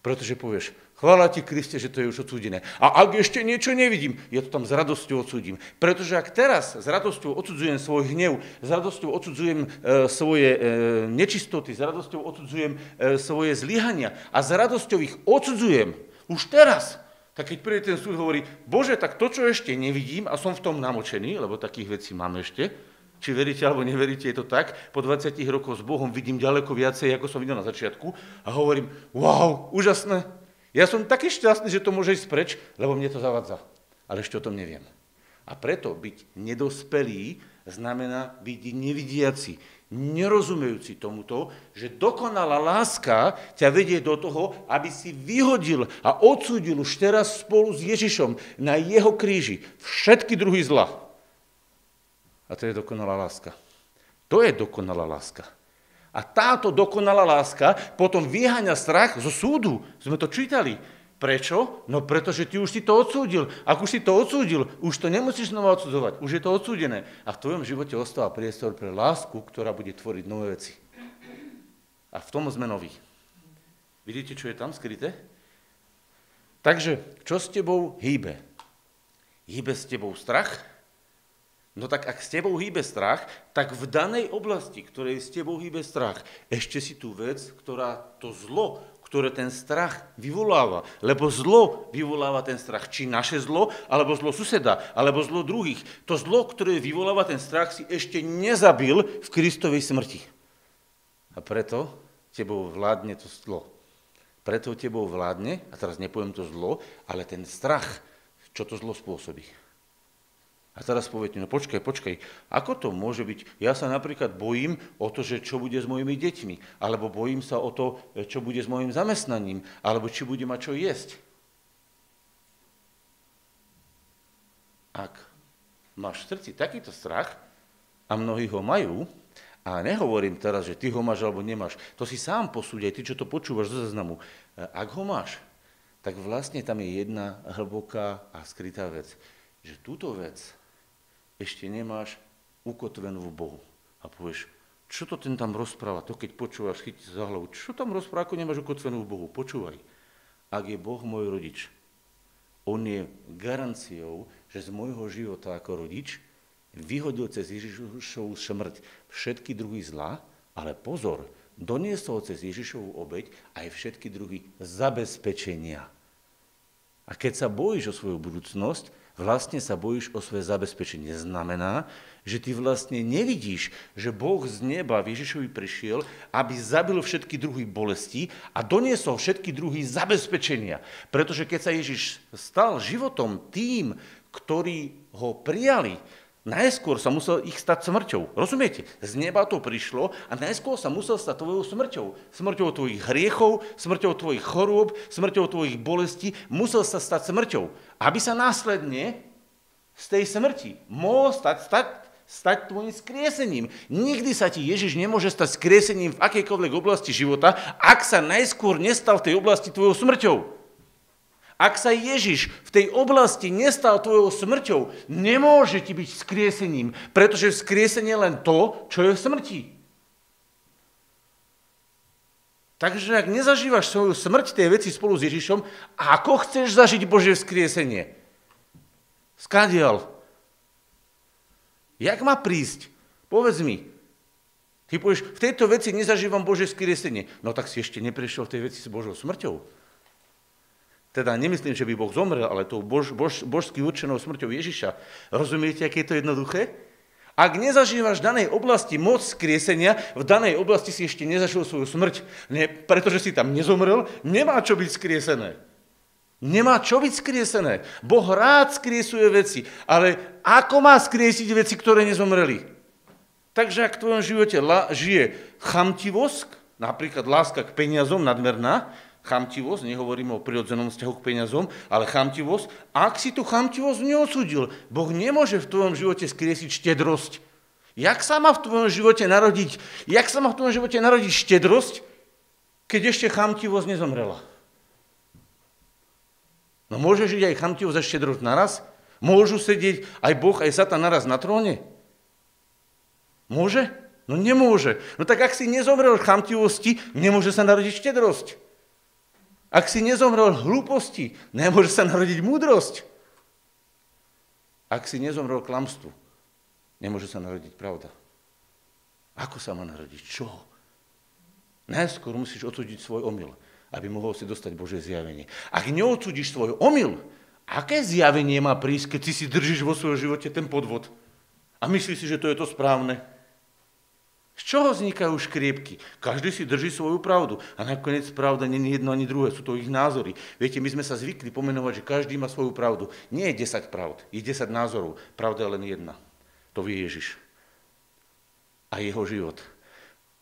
[0.00, 2.58] Pretože povieš, Chvála ti, Kriste, že to je už odsúdené.
[2.82, 5.62] A ak ešte niečo nevidím, ja to tam s radosťou odsúdim.
[5.78, 9.66] Pretože ak teraz s radosťou odsudzujem svoj hnev, s radosťou odsudzujem e,
[10.10, 10.58] svoje e,
[11.06, 15.94] nečistoty, s radosťou odsudzujem e, svoje zlyhania a s radosťou ich odsudzujem
[16.26, 16.98] už teraz,
[17.38, 20.66] tak keď príde ten súd, hovorí, Bože, tak to, čo ešte nevidím a som v
[20.66, 22.74] tom namočený, lebo takých vecí mám ešte,
[23.22, 27.14] či veríte alebo neveríte, je to tak, po 20 rokoch s Bohom vidím ďaleko viacej,
[27.14, 28.10] ako som videl na začiatku
[28.42, 30.37] a hovorím, wow, úžasné,
[30.78, 33.58] ja som taký šťastný, že to môže ísť preč, lebo mne to zavadza.
[34.06, 34.86] Ale ešte o tom neviem.
[35.42, 39.58] A preto byť nedospelý znamená byť nevidiaci,
[39.90, 47.00] nerozumejúci tomuto, že dokonalá láska ťa vedie do toho, aby si vyhodil a odsúdil už
[47.00, 50.86] teraz spolu s Ježišom na jeho kríži všetky druhy zla.
[52.48, 53.56] A to je dokonalá láska.
[54.28, 55.57] To je dokonalá láska.
[56.18, 59.86] A táto dokonalá láska potom vyháňa strach zo súdu.
[60.02, 60.74] Sme to čítali.
[61.22, 61.86] Prečo?
[61.86, 63.46] No pretože ty už si to odsúdil.
[63.62, 66.18] Ak už si to odsúdil, už to nemusíš znova odsudzovať.
[66.18, 67.06] Už je to odsúdené.
[67.22, 70.74] A v tvojom živote ostáva priestor pre lásku, ktorá bude tvoriť nové veci.
[72.10, 72.90] A v tom sme noví.
[74.02, 75.14] Vidíte, čo je tam skryté?
[76.66, 78.42] Takže, čo s tebou hýbe?
[79.46, 80.50] Hýbe s tebou strach?
[81.78, 85.86] No tak ak s tebou hýbe strach, tak v danej oblasti, ktorej s tebou hýbe
[85.86, 90.82] strach, ešte si tú vec, ktorá to zlo, ktoré ten strach vyvoláva.
[91.06, 92.90] Lebo zlo vyvoláva ten strach.
[92.90, 95.78] Či naše zlo, alebo zlo suseda, alebo zlo druhých.
[96.10, 100.20] To zlo, ktoré vyvoláva ten strach, si ešte nezabil v Kristovej smrti.
[101.32, 101.94] A preto
[102.34, 103.62] tebou vládne to zlo.
[104.42, 108.02] Preto tebou vládne, a teraz nepoviem to zlo, ale ten strach,
[108.50, 109.67] čo to zlo spôsobí.
[110.78, 112.22] A teraz poviete, no počkaj, počkaj,
[112.54, 113.58] ako to môže byť?
[113.58, 117.58] Ja sa napríklad bojím o to, že čo bude s mojimi deťmi, alebo bojím sa
[117.58, 117.98] o to,
[118.30, 121.18] čo bude s mojim zamestnaním, alebo či bude mať čo jesť.
[124.94, 125.18] Ak
[125.98, 127.34] máš v srdci takýto strach,
[128.06, 129.02] a mnohí ho majú,
[129.66, 133.18] a nehovorím teraz, že ty ho máš alebo nemáš, to si sám posúď, ty, čo
[133.18, 134.16] to počúvaš zo zaznamu.
[134.56, 135.42] Ak ho máš,
[136.06, 139.12] tak vlastne tam je jedna hlboká a skrytá vec,
[139.60, 140.38] že túto vec
[141.38, 142.18] ešte nemáš
[142.66, 143.60] ukotvenú v Bohu.
[144.02, 144.50] A povieš,
[144.90, 146.02] čo to ten tam rozpráva?
[146.06, 147.50] To keď počúvaš, chytí za hlavu.
[147.54, 149.26] Čo tam rozpráva, ako nemáš ukotvenú v Bohu?
[149.30, 149.78] Počúvaj.
[150.48, 151.68] Ak je Boh môj rodič,
[152.68, 156.20] on je garanciou, že z môjho života ako rodič
[156.76, 160.20] vyhodil cez Ježišovú smrť všetky druhy zla,
[160.52, 161.24] ale pozor,
[161.56, 165.84] doniesol cez Ježišovú obeď aj všetky druhy zabezpečenia.
[167.08, 171.12] A keď sa bojíš o svoju budúcnosť, vlastne sa bojíš o svoje zabezpečenie.
[171.12, 171.90] Znamená,
[172.22, 178.30] že ty vlastne nevidíš, že Boh z neba Ježišovi prišiel, aby zabil všetky druhy bolesti
[178.54, 180.78] a doniesol všetky druhy zabezpečenia.
[181.10, 183.98] Pretože keď sa Ježiš stal životom tým,
[184.30, 185.98] ktorí ho prijali,
[186.48, 188.32] Najskôr sa musel ich stať smrťou.
[188.32, 188.88] Rozumiete?
[189.04, 192.06] Z neba to prišlo a najskôr sa musel stať tvojou smrťou.
[192.32, 196.32] Smrťou tvojich hriechov, smrťou tvojich chorôb, smrťou tvojich bolestí.
[196.48, 197.68] Musel sa stať smrťou.
[198.00, 199.20] Aby sa následne
[199.92, 201.86] z tej smrti mohol stať, stať,
[202.24, 203.68] stať tvojim skriesením.
[203.92, 209.20] Nikdy sa ti Ježiš nemôže stať skriesením v akejkoľvek oblasti života, ak sa najskôr nestal
[209.20, 210.57] v tej oblasti tvojou smrťou.
[211.58, 218.14] Ak sa Ježiš v tej oblasti nestal tvojou smrťou, nemôže ti byť skriesením, pretože vzkriesenie
[218.14, 219.60] je len to, čo je v smrti.
[222.78, 225.66] Takže ak nezažívaš svoju smrť tej veci spolu s Ježišom,
[225.98, 228.14] ako chceš zažiť Božie vzkriesenie?
[229.34, 230.06] Skadial.
[231.98, 232.86] Jak má prísť?
[233.26, 233.82] Povedz mi.
[234.86, 237.26] Ty povieš, v tejto veci nezažívam Božie vzkriesenie.
[237.42, 239.77] No tak si ešte neprešiel v tej veci s Božou smrťou.
[241.18, 244.94] Teda nemyslím, že by Boh zomrel, ale tou bož, bož, božsky určenou smrťou Ježiša.
[245.34, 246.70] Rozumiete, aké je to jednoduché?
[247.34, 252.22] Ak nezažívaš v danej oblasti moc skriesenia, v danej oblasti si ešte nezažil svoju smrť,
[252.54, 255.58] ne, pretože si tam nezomrel, nemá čo byť skriesené.
[256.38, 257.82] Nemá čo byť skriesené.
[258.06, 262.62] Boh rád skriesuje veci, ale ako má skriesiť veci, ktoré nezomreli?
[263.58, 264.62] Takže ak v tvojom živote
[264.94, 265.34] žije
[265.66, 272.70] chamtivosť, napríklad láska k peniazom nadmerná, chamtivosť, nehovoríme o prirodzenom vzťahu k peniazom, ale chamtivosť.
[272.96, 277.44] Ak si tú chamtivosť neodsudil, Boh nemôže v tvojom živote skriesiť štedrosť.
[277.98, 282.06] Jak sa má v tvojom živote narodiť, jak sa má v tvojom živote narodiť štedrosť,
[282.86, 284.38] keď ešte chamtivosť nezomrela?
[286.88, 288.80] No môže žiť aj chamtivosť a štedrosť naraz?
[289.18, 291.82] Môžu sedieť aj Boh, aj Satan naraz na tróne?
[293.50, 293.90] Môže?
[294.28, 295.00] No nemôže.
[295.16, 298.67] No tak ak si nezomrel v chamtivosti, nemôže sa narodiť štedrosť.
[299.68, 303.04] Ak si nezomrel hlúposti, nemôže sa narodiť múdrosť.
[304.88, 306.08] Ak si nezomrel klamstvu,
[307.04, 308.08] nemôže sa narodiť pravda.
[309.36, 310.22] Ako sa má narodiť?
[310.24, 310.48] Čo?
[311.88, 313.52] Najskôr musíš odsúdiť svoj omyl,
[313.92, 315.44] aby mohol si dostať Božie zjavenie.
[315.68, 317.20] Ak neodsúdiš svoj omyl,
[317.68, 321.12] aké zjavenie má prísť, keď si si držíš vo svojom živote ten podvod?
[321.78, 323.20] A myslíš si, že to je to správne?
[324.58, 326.02] Z čoho vznikajú škriepky?
[326.18, 327.62] Každý si drží svoju pravdu.
[327.78, 330.34] A nakoniec pravda nie je jedno ani druhé, sú to ich názory.
[330.58, 333.06] Viete, my sme sa zvykli pomenovať, že každý má svoju pravdu.
[333.30, 335.14] Nie je 10 pravd, je 10 názorov.
[335.38, 336.14] Pravda je len jedna.
[336.74, 337.38] To vie Ježiš.
[338.90, 339.62] A jeho život.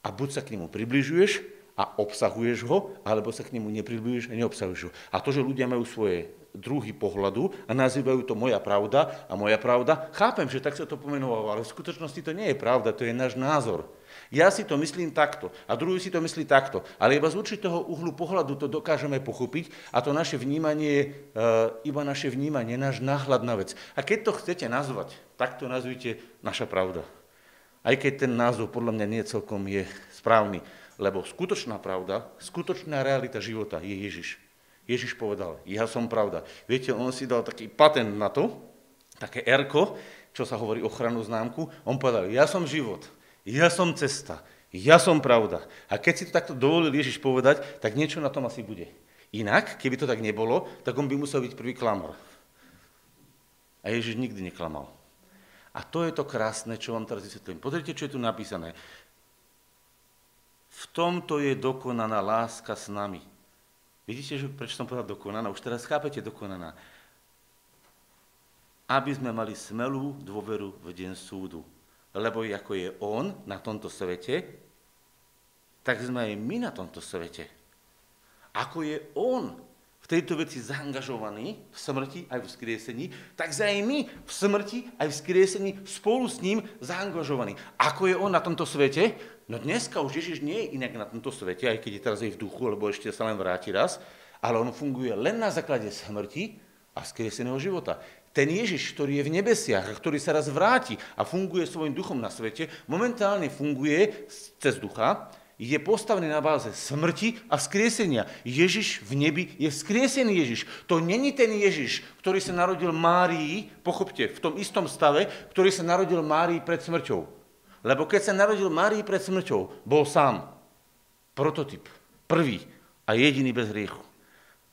[0.00, 4.38] A buď sa k nemu približuješ a obsahuješ ho, alebo sa k nemu nepribližuješ a
[4.40, 4.90] neobsahuješ ho.
[5.12, 9.60] A to, že ľudia majú svoje druhy pohľadu a nazývajú to moja pravda a moja
[9.60, 13.04] pravda, chápem, že tak sa to pomenovalo, ale v skutočnosti to nie je pravda, to
[13.04, 13.84] je náš názor.
[14.32, 17.84] Ja si to myslím takto a druhý si to myslí takto, ale iba z určitého
[17.92, 21.04] uhlu pohľadu to dokážeme pochopiť a to naše vnímanie je
[21.84, 23.76] iba naše vnímanie, náš náhľad na vec.
[23.92, 27.04] A keď to chcete nazvať, tak to nazvite naša pravda.
[27.86, 30.58] Aj keď ten názov podľa mňa nie celkom je správny,
[30.96, 34.40] lebo skutočná pravda, skutočná realita života je Ježiš.
[34.86, 36.46] Ježiš povedal, ja som pravda.
[36.70, 38.54] Viete, on si dal taký patent na to,
[39.18, 39.98] také erko,
[40.30, 43.08] čo sa hovorí ochranu známku, on povedal, ja som život
[43.46, 44.42] ja som cesta,
[44.74, 45.62] ja som pravda.
[45.86, 48.90] A keď si to takto dovolil Ježiš povedať, tak niečo na tom asi bude.
[49.30, 52.18] Inak, keby to tak nebolo, tak on by musel byť prvý klamor.
[53.86, 54.90] A Ježiš nikdy neklamal.
[55.70, 57.62] A to je to krásne, čo vám teraz vysvetlím.
[57.62, 58.74] Pozrite, čo je tu napísané.
[60.76, 63.24] V tomto je dokonaná láska s nami.
[64.04, 65.48] Vidíte, že prečo som povedal dokonaná?
[65.48, 66.76] Už teraz chápete dokonaná.
[68.86, 71.64] Aby sme mali smelú dôveru v deň súdu
[72.16, 74.40] lebo ako je On na tomto svete,
[75.84, 77.44] tak sme aj my na tomto svete.
[78.56, 79.52] Ako je On
[80.06, 84.78] v tejto veci zaangažovaný v smrti aj v skriesení, tak sme aj my v smrti
[85.02, 87.58] aj v skriesení spolu s ním zaangažovaní.
[87.74, 89.18] Ako je On na tomto svete?
[89.50, 92.38] No dneska už Ježiš nie je inak na tomto svete, aj keď je teraz aj
[92.38, 93.98] v duchu, lebo ešte sa len vráti raz,
[94.38, 96.62] ale on funguje len na základe smrti
[96.94, 97.98] a skrieseného života
[98.30, 102.20] ten Ježiš, ktorý je v nebesiach a ktorý sa raz vráti a funguje svojim duchom
[102.20, 104.28] na svete, momentálne funguje
[104.60, 108.28] cez ducha, je postavený na báze smrti a vzkriesenia.
[108.44, 110.60] Ježiš v nebi je vzkriesený Ježiš.
[110.84, 115.82] To není ten Ježiš, ktorý sa narodil Márii, pochopte, v tom istom stave, ktorý sa
[115.82, 117.24] narodil Márii pred smrťou.
[117.82, 120.44] Lebo keď sa narodil Márii pred smrťou, bol sám.
[121.32, 121.88] Prototyp.
[122.28, 122.60] Prvý
[123.08, 124.05] a jediný bez hriechu.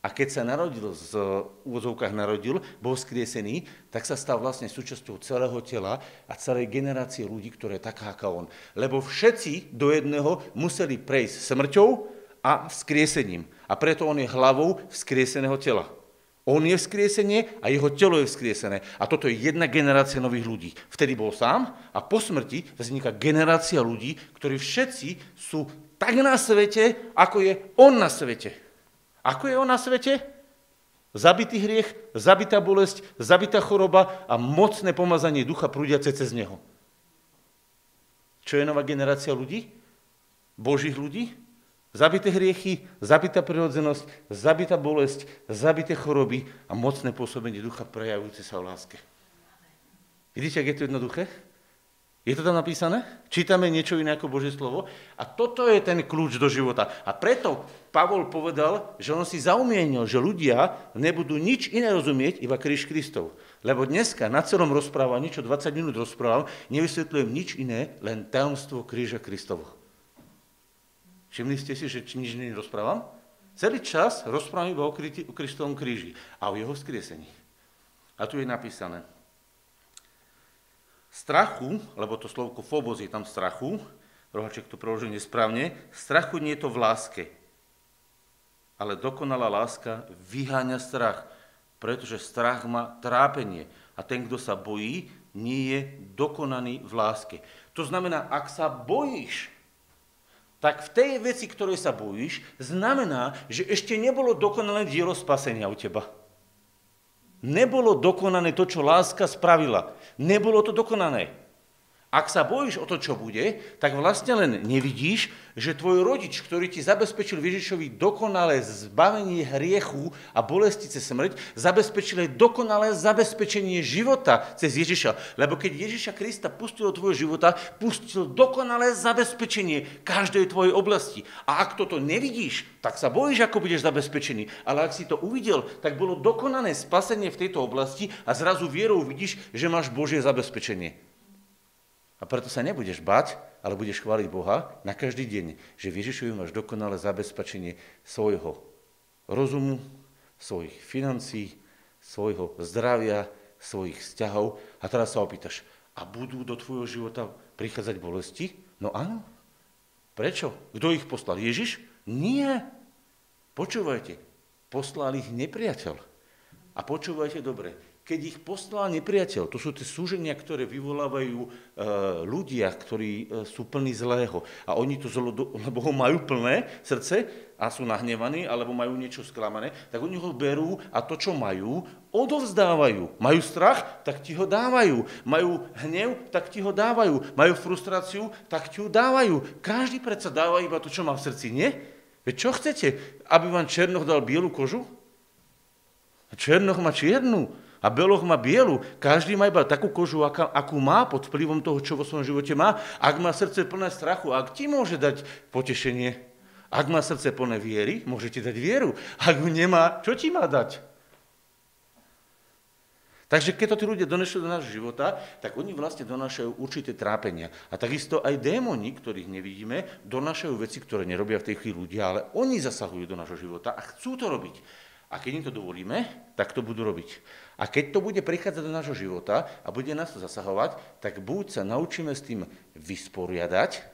[0.03, 1.15] A keď sa narodil, z
[1.63, 7.47] úvodzovkách narodil, bol skriesený, tak sa stal vlastne súčasťou celého tela a celej generácie ľudí,
[7.55, 8.45] ktoré taká ako on.
[8.75, 11.89] Lebo všetci do jedného museli prejsť smrťou
[12.43, 13.47] a vzkriesením.
[13.71, 15.87] A preto on je hlavou vzkrieseného tela.
[16.43, 18.83] On je vzkriesenie a jeho telo je vzkriesené.
[18.99, 20.69] A toto je jedna generácia nových ľudí.
[20.91, 25.63] Vtedy bol sám a po smrti vzniká generácia ľudí, ktorí všetci sú
[25.95, 28.62] tak na svete, ako je on na svete.
[29.23, 30.19] Ako je on na svete?
[31.15, 36.59] Zabitý hriech, zabitá bolesť, zabitá choroba a mocné pomazanie ducha prúdiace cez neho.
[38.43, 39.71] Čo je nová generácia ľudí?
[40.59, 41.31] Božích ľudí?
[41.93, 48.65] Zabité hriechy, zabitá prirodzenosť, zabitá bolesť, zabité choroby a mocné pôsobenie ducha prejavujúce sa o
[48.65, 48.97] láske.
[50.33, 51.29] Vidíte, ak je to jednoduché?
[52.23, 53.03] Je to tam napísané?
[53.27, 54.87] Čítame niečo iné ako Božie slovo?
[55.19, 56.87] A toto je ten kľúč do života.
[57.03, 62.55] A preto Pavol povedal, že on si zaumienil, že ľudia nebudú nič iné rozumieť, iba
[62.55, 63.35] kríž Kristov.
[63.59, 69.19] Lebo dneska na celom rozprávaní, čo 20 minút rozprávam, nevysvetľujem nič iné, len tajomstvo kríža
[69.19, 69.67] Kristovo.
[71.27, 73.03] Všimli ste si, že nič rozprávam?
[73.59, 74.95] Celý čas rozprávam iba o
[75.35, 77.27] Kristovom kríži a o jeho skriesení.
[78.15, 79.03] A tu je napísané.
[81.13, 83.77] Strachu, lebo to slovko fobos je tam strachu,
[84.33, 87.23] rohaček to preložil nesprávne, strachu nie je to v láske,
[88.81, 91.29] ale dokonalá láska vyháňa strach,
[91.77, 95.79] pretože strach má trápenie a ten, kto sa bojí, nie je
[96.17, 97.37] dokonaný v láske.
[97.77, 99.53] To znamená, ak sa bojíš,
[100.57, 105.77] tak v tej veci, ktorej sa bojíš, znamená, že ešte nebolo dokonalé dielo spasenia u
[105.77, 106.09] teba.
[107.43, 111.29] не било доконане то што ласка справила, не било то доконане.
[112.13, 116.69] Ak sa bojíš o to, čo bude, tak vlastne len nevidíš, že tvoj rodič, ktorý
[116.69, 124.45] ti zabezpečil Ježišovi dokonalé zbavenie hriechu a bolesti cez smrť, zabezpečil aj dokonalé zabezpečenie života
[124.61, 125.41] cez Ježiša.
[125.41, 131.25] Lebo keď Ježiša Krista pustil do tvojho života, pustil dokonalé zabezpečenie každej tvojej oblasti.
[131.49, 134.69] A ak toto nevidíš, tak sa bojíš, ako budeš zabezpečený.
[134.69, 139.01] Ale ak si to uvidel, tak bolo dokonané spasenie v tejto oblasti a zrazu vierou
[139.01, 141.12] vidíš, že máš Božie zabezpečenie.
[142.23, 146.31] A preto sa nebudeš bať, ale budeš chváliť Boha na každý deň, že v Ježišovi
[146.31, 147.75] máš dokonalé zabezpečenie
[148.07, 148.63] svojho
[149.27, 149.83] rozumu,
[150.39, 151.59] svojich financí,
[151.99, 153.27] svojho zdravia,
[153.59, 154.55] svojich vzťahov.
[154.79, 155.67] A teraz sa opýtaš,
[155.99, 157.27] a budú do tvojho života
[157.59, 158.55] prichádzať bolesti?
[158.79, 159.19] No áno.
[160.15, 160.55] Prečo?
[160.71, 161.43] Kto ich poslal?
[161.43, 161.83] Ježiš?
[162.07, 162.63] Nie.
[163.51, 164.15] Počúvajte,
[164.71, 165.99] poslal ich nepriateľ.
[166.73, 169.47] A počúvajte dobre, keď ich poslal nepriateľ.
[169.47, 171.49] To sú tie súženia, ktoré vyvolávajú e,
[172.27, 174.43] ľudia, ktorí e, sú plní zlého.
[174.67, 177.23] A oni to zlo, lebo ho majú plné srdce
[177.55, 181.87] a sú nahnevaní, alebo majú niečo sklamané, tak oni ho berú a to, čo majú,
[182.11, 183.23] odovzdávajú.
[183.23, 185.07] Majú strach, tak ti ho dávajú.
[185.23, 187.39] Majú hnev, tak ti ho dávajú.
[187.39, 189.63] Majú frustráciu, tak ti ho dávajú.
[189.63, 191.71] Každý predsa dáva iba to, čo má v srdci, nie?
[192.27, 192.87] Veď čo chcete?
[193.31, 194.83] Aby vám Černoch dal bielu kožu?
[196.35, 197.62] Černoch má čiernu.
[197.83, 198.79] A beloch má bielu.
[199.03, 202.55] Každý má iba takú kožu, aká, akú má pod vplyvom toho, čo vo svojom živote
[202.55, 202.79] má.
[203.03, 206.15] Ak má srdce plné strachu, ak ti môže dať potešenie,
[206.71, 208.95] ak má srdce plné viery, môže ti dať vieru.
[209.19, 210.79] Ak ju nemá, čo ti má dať?
[213.33, 217.49] Takže keď to tí ľudia donesú do nášho života, tak oni vlastne donášajú určité trápenia.
[217.73, 222.19] A takisto aj démoni, ktorých nevidíme, donášajú veci, ktoré nerobia v tej chvíli ľudia, ale
[222.37, 224.55] oni zasahujú do nášho života a chcú to robiť.
[225.09, 225.97] A keď im to dovolíme,
[226.37, 227.09] tak to budú robiť.
[227.57, 231.61] A keď to bude prichádzať do nášho života a bude nás to zasahovať, tak buď
[231.61, 233.93] sa naučíme s tým vysporiadať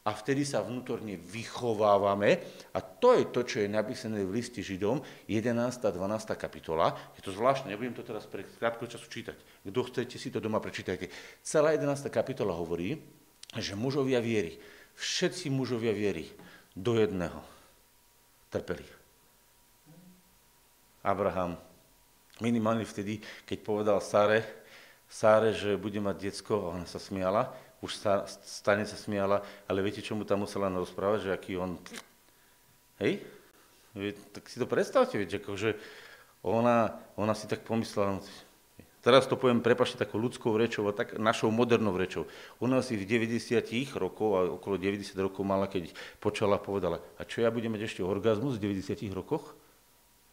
[0.00, 2.40] a vtedy sa vnútorne vychovávame.
[2.72, 5.56] A to je to, čo je napísané v liste Židom, 11.
[5.84, 6.36] a 12.
[6.40, 6.96] kapitola.
[7.16, 9.36] Je to zvláštne, nebudem to teraz pre krátko času čítať.
[9.68, 11.12] Kto chcete, si to doma prečítajte.
[11.44, 12.08] Celá 11.
[12.08, 12.96] kapitola hovorí,
[13.56, 14.56] že mužovia viery,
[14.96, 16.32] všetci mužovia viery
[16.76, 17.40] do jedného
[18.50, 18.84] trpeli
[21.06, 21.56] Abraham
[22.40, 24.42] minimálne vtedy, keď povedal Sáre,
[25.10, 27.50] Sáre, že bude mať diecko, ona sa smiala,
[27.80, 31.80] už sa, stane sa smiala, ale viete, čo mu tam musela rozprávať, že aký on...
[33.00, 33.24] Hej?
[34.36, 35.74] Tak si to predstavte, viete, akože
[36.44, 38.20] ona, ona si tak pomyslela, no,
[39.00, 42.28] teraz to poviem, prepašte, takou ľudskou rečou a tak našou modernou rečou.
[42.60, 43.56] Ona si v 90
[43.96, 48.00] rokov, a okolo 90 rokov mala, keď počala, povedala, a čo ja budem mať ešte
[48.04, 49.56] orgazmus v 90 rokoch?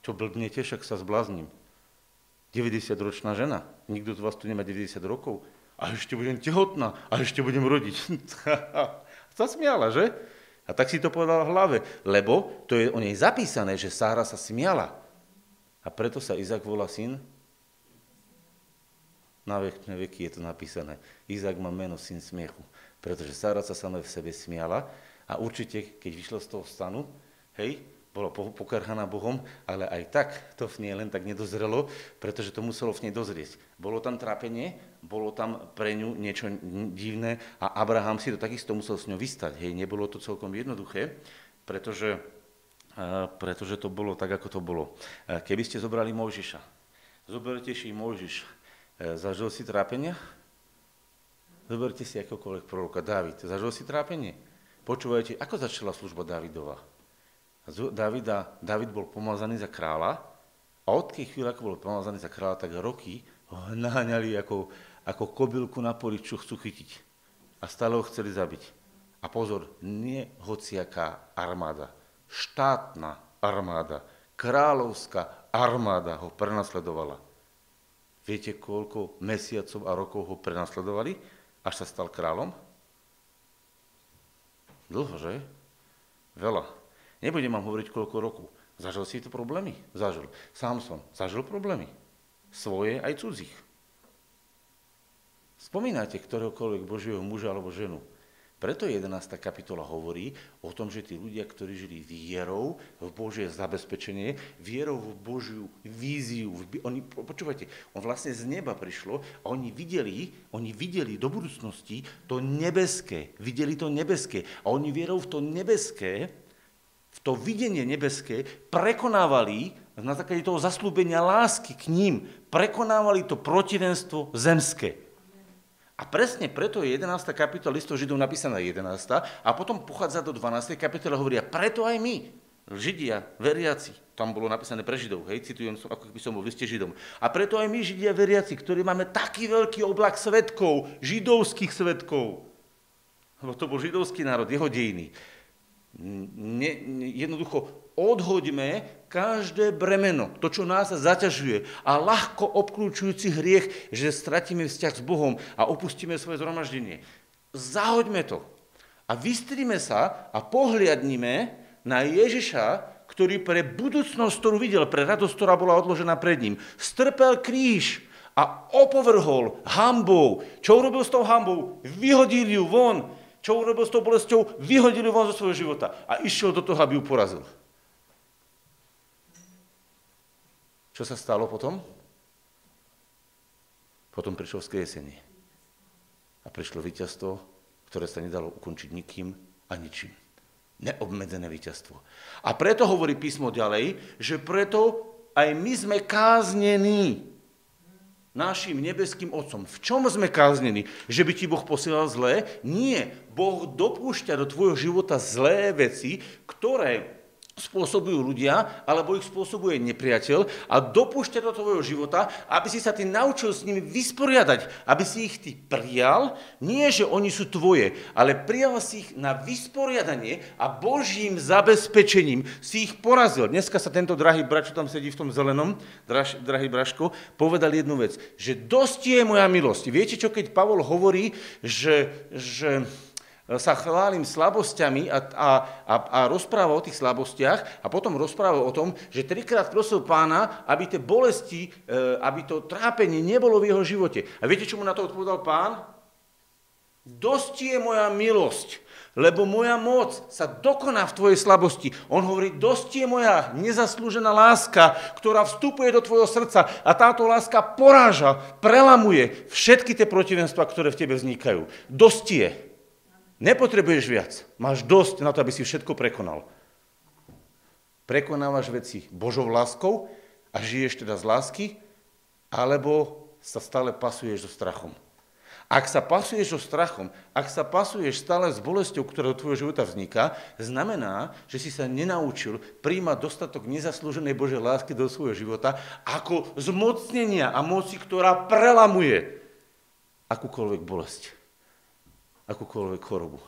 [0.04, 1.48] Čo blbnete, však sa zblázním.
[2.58, 5.46] 90-ročná žena, nikto z vás tu nemá 90 rokov,
[5.78, 8.18] a ešte budem tehotná, a ešte budem rodiť.
[9.38, 10.10] Zasmiala, že?
[10.66, 14.26] A tak si to povedal v hlave, lebo to je o nej zapísané, že Sára
[14.26, 14.92] sa smiala.
[15.86, 17.22] A preto sa Izak volá syn?
[19.48, 21.00] Na vekné veky je to napísané.
[21.30, 22.60] Izak má meno syn smiechu,
[23.00, 24.92] pretože Sára sa samé v sebe smiala
[25.24, 27.08] a určite, keď vyšla z toho stanu,
[27.56, 27.80] hej,
[28.18, 29.38] bola pokarhaná Bohom,
[29.70, 31.86] ale aj tak to v nej len tak nedozrelo,
[32.18, 33.62] pretože to muselo v nej dozrieť.
[33.78, 34.74] Bolo tam trápenie,
[35.06, 36.50] bolo tam pre ňu niečo
[36.98, 39.62] divné a Abraham si to takisto musel s ňou vystať.
[39.62, 41.14] Hej, nebolo to celkom jednoduché,
[41.70, 42.18] pretože,
[43.38, 44.98] pretože to bolo tak, ako to bolo.
[45.30, 46.58] Keby ste zobrali Mojžiša,
[47.30, 48.36] zoberte si Mojžiš,
[48.98, 50.18] e, zažil si trápenia?
[51.70, 54.34] Zoberte si akokoľvek proroka Dávid, zažil si trápenie?
[54.88, 56.97] Počúvajte, ako začala služba Dávidova?
[57.68, 60.24] Davida, David bol pomazaný za kráľa
[60.88, 63.20] a od tej chvíle, ako bol pomazaný za kráľa, tak roky
[63.52, 64.72] ho naháňali ako,
[65.04, 66.90] ako kobylku na poli, čo chcú chytiť.
[67.60, 68.64] A stále ho chceli zabiť.
[69.20, 71.92] A pozor, nie hociaká armáda,
[72.32, 74.06] štátna armáda,
[74.40, 77.20] kráľovská armáda ho prenasledovala.
[78.24, 81.16] Viete, koľko mesiacov a rokov ho prenasledovali,
[81.68, 82.52] až sa stal kráľom?
[84.88, 85.44] Dlho, že?
[86.40, 86.77] Veľa.
[87.22, 88.46] Nebudem vám hovoriť koľko rokov.
[88.78, 89.74] Zažil si to problémy?
[89.98, 90.30] Zažil.
[90.54, 91.90] Samson zažil problémy.
[92.54, 93.56] Svoje aj cudzích.
[95.58, 97.98] Spomínate ktoréhokoľvek Božieho muža alebo ženu.
[98.58, 99.06] Preto 11.
[99.38, 100.34] kapitola hovorí
[100.66, 106.50] o tom, že tí ľudia, ktorí žili vierou v Božie zabezpečenie, vierou v Božiu víziu,
[106.66, 112.02] v, oni, počúvajte, on vlastne z neba prišlo a oni videli, oni videli do budúcnosti
[112.26, 116.26] to nebeské, videli to nebeské a oni vierou v to nebeské
[117.18, 124.30] v to videnie nebeské prekonávali na základe toho zaslúbenia lásky k ním, prekonávali to protivenstvo
[124.38, 124.94] zemské.
[125.98, 127.10] A presne preto je 11.
[127.34, 128.86] kapitola listov Židov napísaná 11.
[129.18, 130.78] a potom pochádza do 12.
[130.78, 132.30] kapitola hovoria, preto aj my,
[132.70, 136.70] Židia, veriaci, tam bolo napísané pre Židov, hej, citujem, ako by som bol v liste
[136.70, 136.94] Židom.
[137.18, 142.46] A preto aj my, Židia, veriaci, ktorí máme taký veľký oblak svetkov, židovských svetkov,
[143.42, 145.10] lebo to bol židovský národ, jeho dejiny,
[145.98, 146.72] ne,
[147.14, 154.94] jednoducho odhoďme každé bremeno, to, čo nás zaťažuje a ľahko obklúčujúci hriech, že stratíme vzťah
[154.94, 157.02] s Bohom a opustíme svoje zhromaždenie.
[157.58, 158.46] Zahoďme to
[159.10, 165.58] a vystríme sa a pohliadnime na Ježiša, ktorý pre budúcnosť, ktorú videl, pre radosť, ktorá
[165.58, 168.06] bola odložená pred ním, strpel kríž
[168.38, 170.46] a opovrhol hambou.
[170.62, 171.82] Čo urobil s tou hambou?
[171.82, 173.17] Vyhodil ju von
[173.48, 174.60] čo urobil s tou bolesťou?
[174.60, 177.48] Vyhodili von zo svojho života a išiel do toho, aby ju porazil.
[180.92, 181.80] Čo sa stalo potom?
[184.12, 185.16] Potom prišlo vzkriesenie.
[186.44, 187.40] A prišlo víťazstvo,
[187.88, 189.32] ktoré sa nedalo ukončiť nikým
[189.72, 190.12] a ničím.
[190.84, 191.96] Neobmedzené víťazstvo.
[192.44, 195.08] A preto hovorí písmo ďalej, že preto
[195.40, 197.24] aj my sme káznení
[198.38, 199.66] našim nebeským Otcom.
[199.66, 200.86] V čom sme káznení?
[201.10, 202.46] Že by ti Boh posielal zlé?
[202.62, 203.10] Nie.
[203.34, 207.17] Boh dopúšťa do tvojho života zlé veci, ktoré
[207.58, 213.02] spôsobujú ľudia, alebo ich spôsobuje nepriateľ a dopúšťa do tvojho života, aby si sa ty
[213.02, 218.38] naučil s nimi vysporiadať, aby si ich ty prijal, nie že oni sú tvoje, ale
[218.38, 223.50] prijal si ich na vysporiadanie a Božím zabezpečením si ich porazil.
[223.50, 227.10] Dneska sa tento drahý brač, čo tam sedí v tom zelenom, drahý, drahý Braško,
[227.42, 229.90] povedal jednu vec, že dosť je moja milosť.
[229.90, 231.34] Viete čo, keď Pavol hovorí,
[231.66, 232.86] že, že
[233.56, 235.50] sa chválim slabosťami a, a,
[235.88, 240.68] a, a rozpráva o tých slabostiach a potom rozpráva o tom, že trikrát prosil pána,
[240.68, 244.28] aby tie bolesti, e, aby to trápenie nebolo v jeho živote.
[244.44, 245.80] A viete, čo mu na to odpovedal pán?
[247.08, 248.84] Dosť je moja milosť,
[249.16, 251.96] lebo moja moc sa dokoná v tvojej slabosti.
[252.12, 257.64] On hovorí, dosť je moja nezaslúžená láska, ktorá vstupuje do tvojho srdca a táto láska
[257.64, 261.72] poráža, prelamuje všetky tie protivenstva, ktoré v tebe vznikajú.
[261.88, 262.67] Dosť je.
[263.38, 264.32] Nepotrebuješ viac.
[264.58, 266.50] Máš dosť na to, aby si všetko prekonal.
[268.10, 270.10] Prekonávaš veci Božou láskou
[270.50, 271.66] a žiješ teda z lásky,
[272.50, 274.90] alebo sa stále pasuješ so strachom.
[275.68, 279.84] Ak sa pasuješ so strachom, ak sa pasuješ stále s bolesťou, ktorá do tvojho života
[279.84, 285.76] vzniká, znamená, že si sa nenaučil príjmať dostatok nezaslúženej Božej lásky do svojho života
[286.08, 289.44] ako zmocnenia a moci, ktorá prelamuje
[290.32, 291.37] akúkoľvek bolesť
[292.48, 293.40] akúkoľvek chorobu,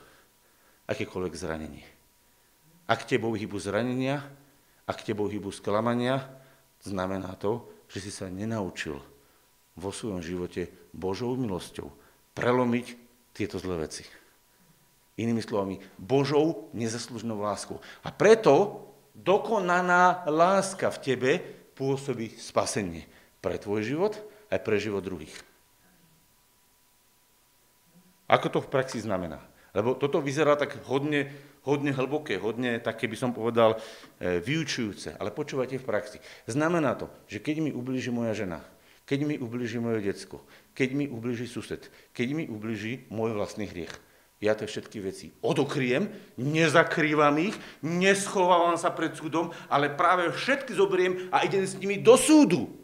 [0.91, 1.87] akékoľvek zranenie.
[2.89, 4.21] Ak tebou hybu zranenia,
[4.89, 6.25] ak tebou hybu sklamania,
[6.83, 8.97] znamená to, že si sa nenaučil
[9.79, 11.87] vo svojom živote Božou milosťou
[12.35, 12.85] prelomiť
[13.31, 14.03] tieto zlé veci.
[15.19, 17.79] Inými slovami, Božou nezaslužnou láskou.
[18.03, 21.31] A preto dokonaná láska v tebe
[21.75, 23.07] pôsobí spasenie
[23.43, 24.13] pre tvoj život
[24.51, 25.48] aj pre život druhých.
[28.29, 29.41] Ako to v praxi znamená?
[29.73, 31.29] Lebo toto vyzerá tak hodne,
[31.65, 33.77] hodne hlboké, hodne, tak keby som povedal,
[34.21, 35.17] e, vyučujúce.
[35.17, 36.17] Ale počúvajte v praxi.
[36.45, 38.61] Znamená to, že keď mi ublíži moja žena,
[39.09, 40.45] keď mi ublíži moje decko,
[40.77, 43.93] keď mi ublíži sused, keď mi ublíži môj vlastný hriech,
[44.39, 46.07] ja tie všetky veci odokriem,
[46.39, 52.15] nezakrývam ich, neschovávam sa pred súdom, ale práve všetky zoberiem a idem s nimi do
[52.15, 52.78] súdu.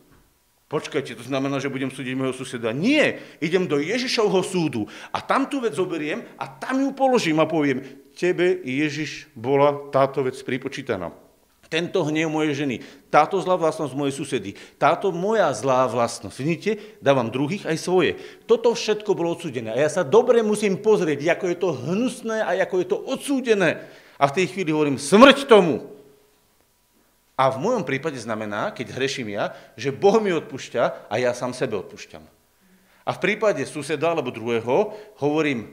[0.66, 2.74] Počkajte, to znamená, že budem súdiť môjho suseda.
[2.74, 7.45] Nie, idem do Ježišovho súdu a tam tú vec zoberiem a tam ju položím a
[7.45, 7.86] poviem,
[8.18, 11.13] tebe, Ježiš, bola táto vec pripočítaná.
[11.70, 16.38] Tento hnev mojej ženy, táto zlá vlastnosť mojej susedy, táto moja zlá vlastnosť.
[16.38, 18.18] Vidíte, dávam druhých aj svoje.
[18.49, 19.74] Toto všetko bolo odsúdené.
[19.74, 23.86] A ja sa dobre musím pozrieť, ako je to hnusné a ako je to odsúdené.
[24.18, 25.95] A v tej chvíli hovorím, smrť tomu.
[27.36, 31.51] A v mojom prípade znamená, keď hreším ja, že Boh mi odpúšťa a ja sám
[31.51, 32.23] sebe odpúšťam.
[33.05, 35.67] A v prípade suseda alebo druhého hovorím,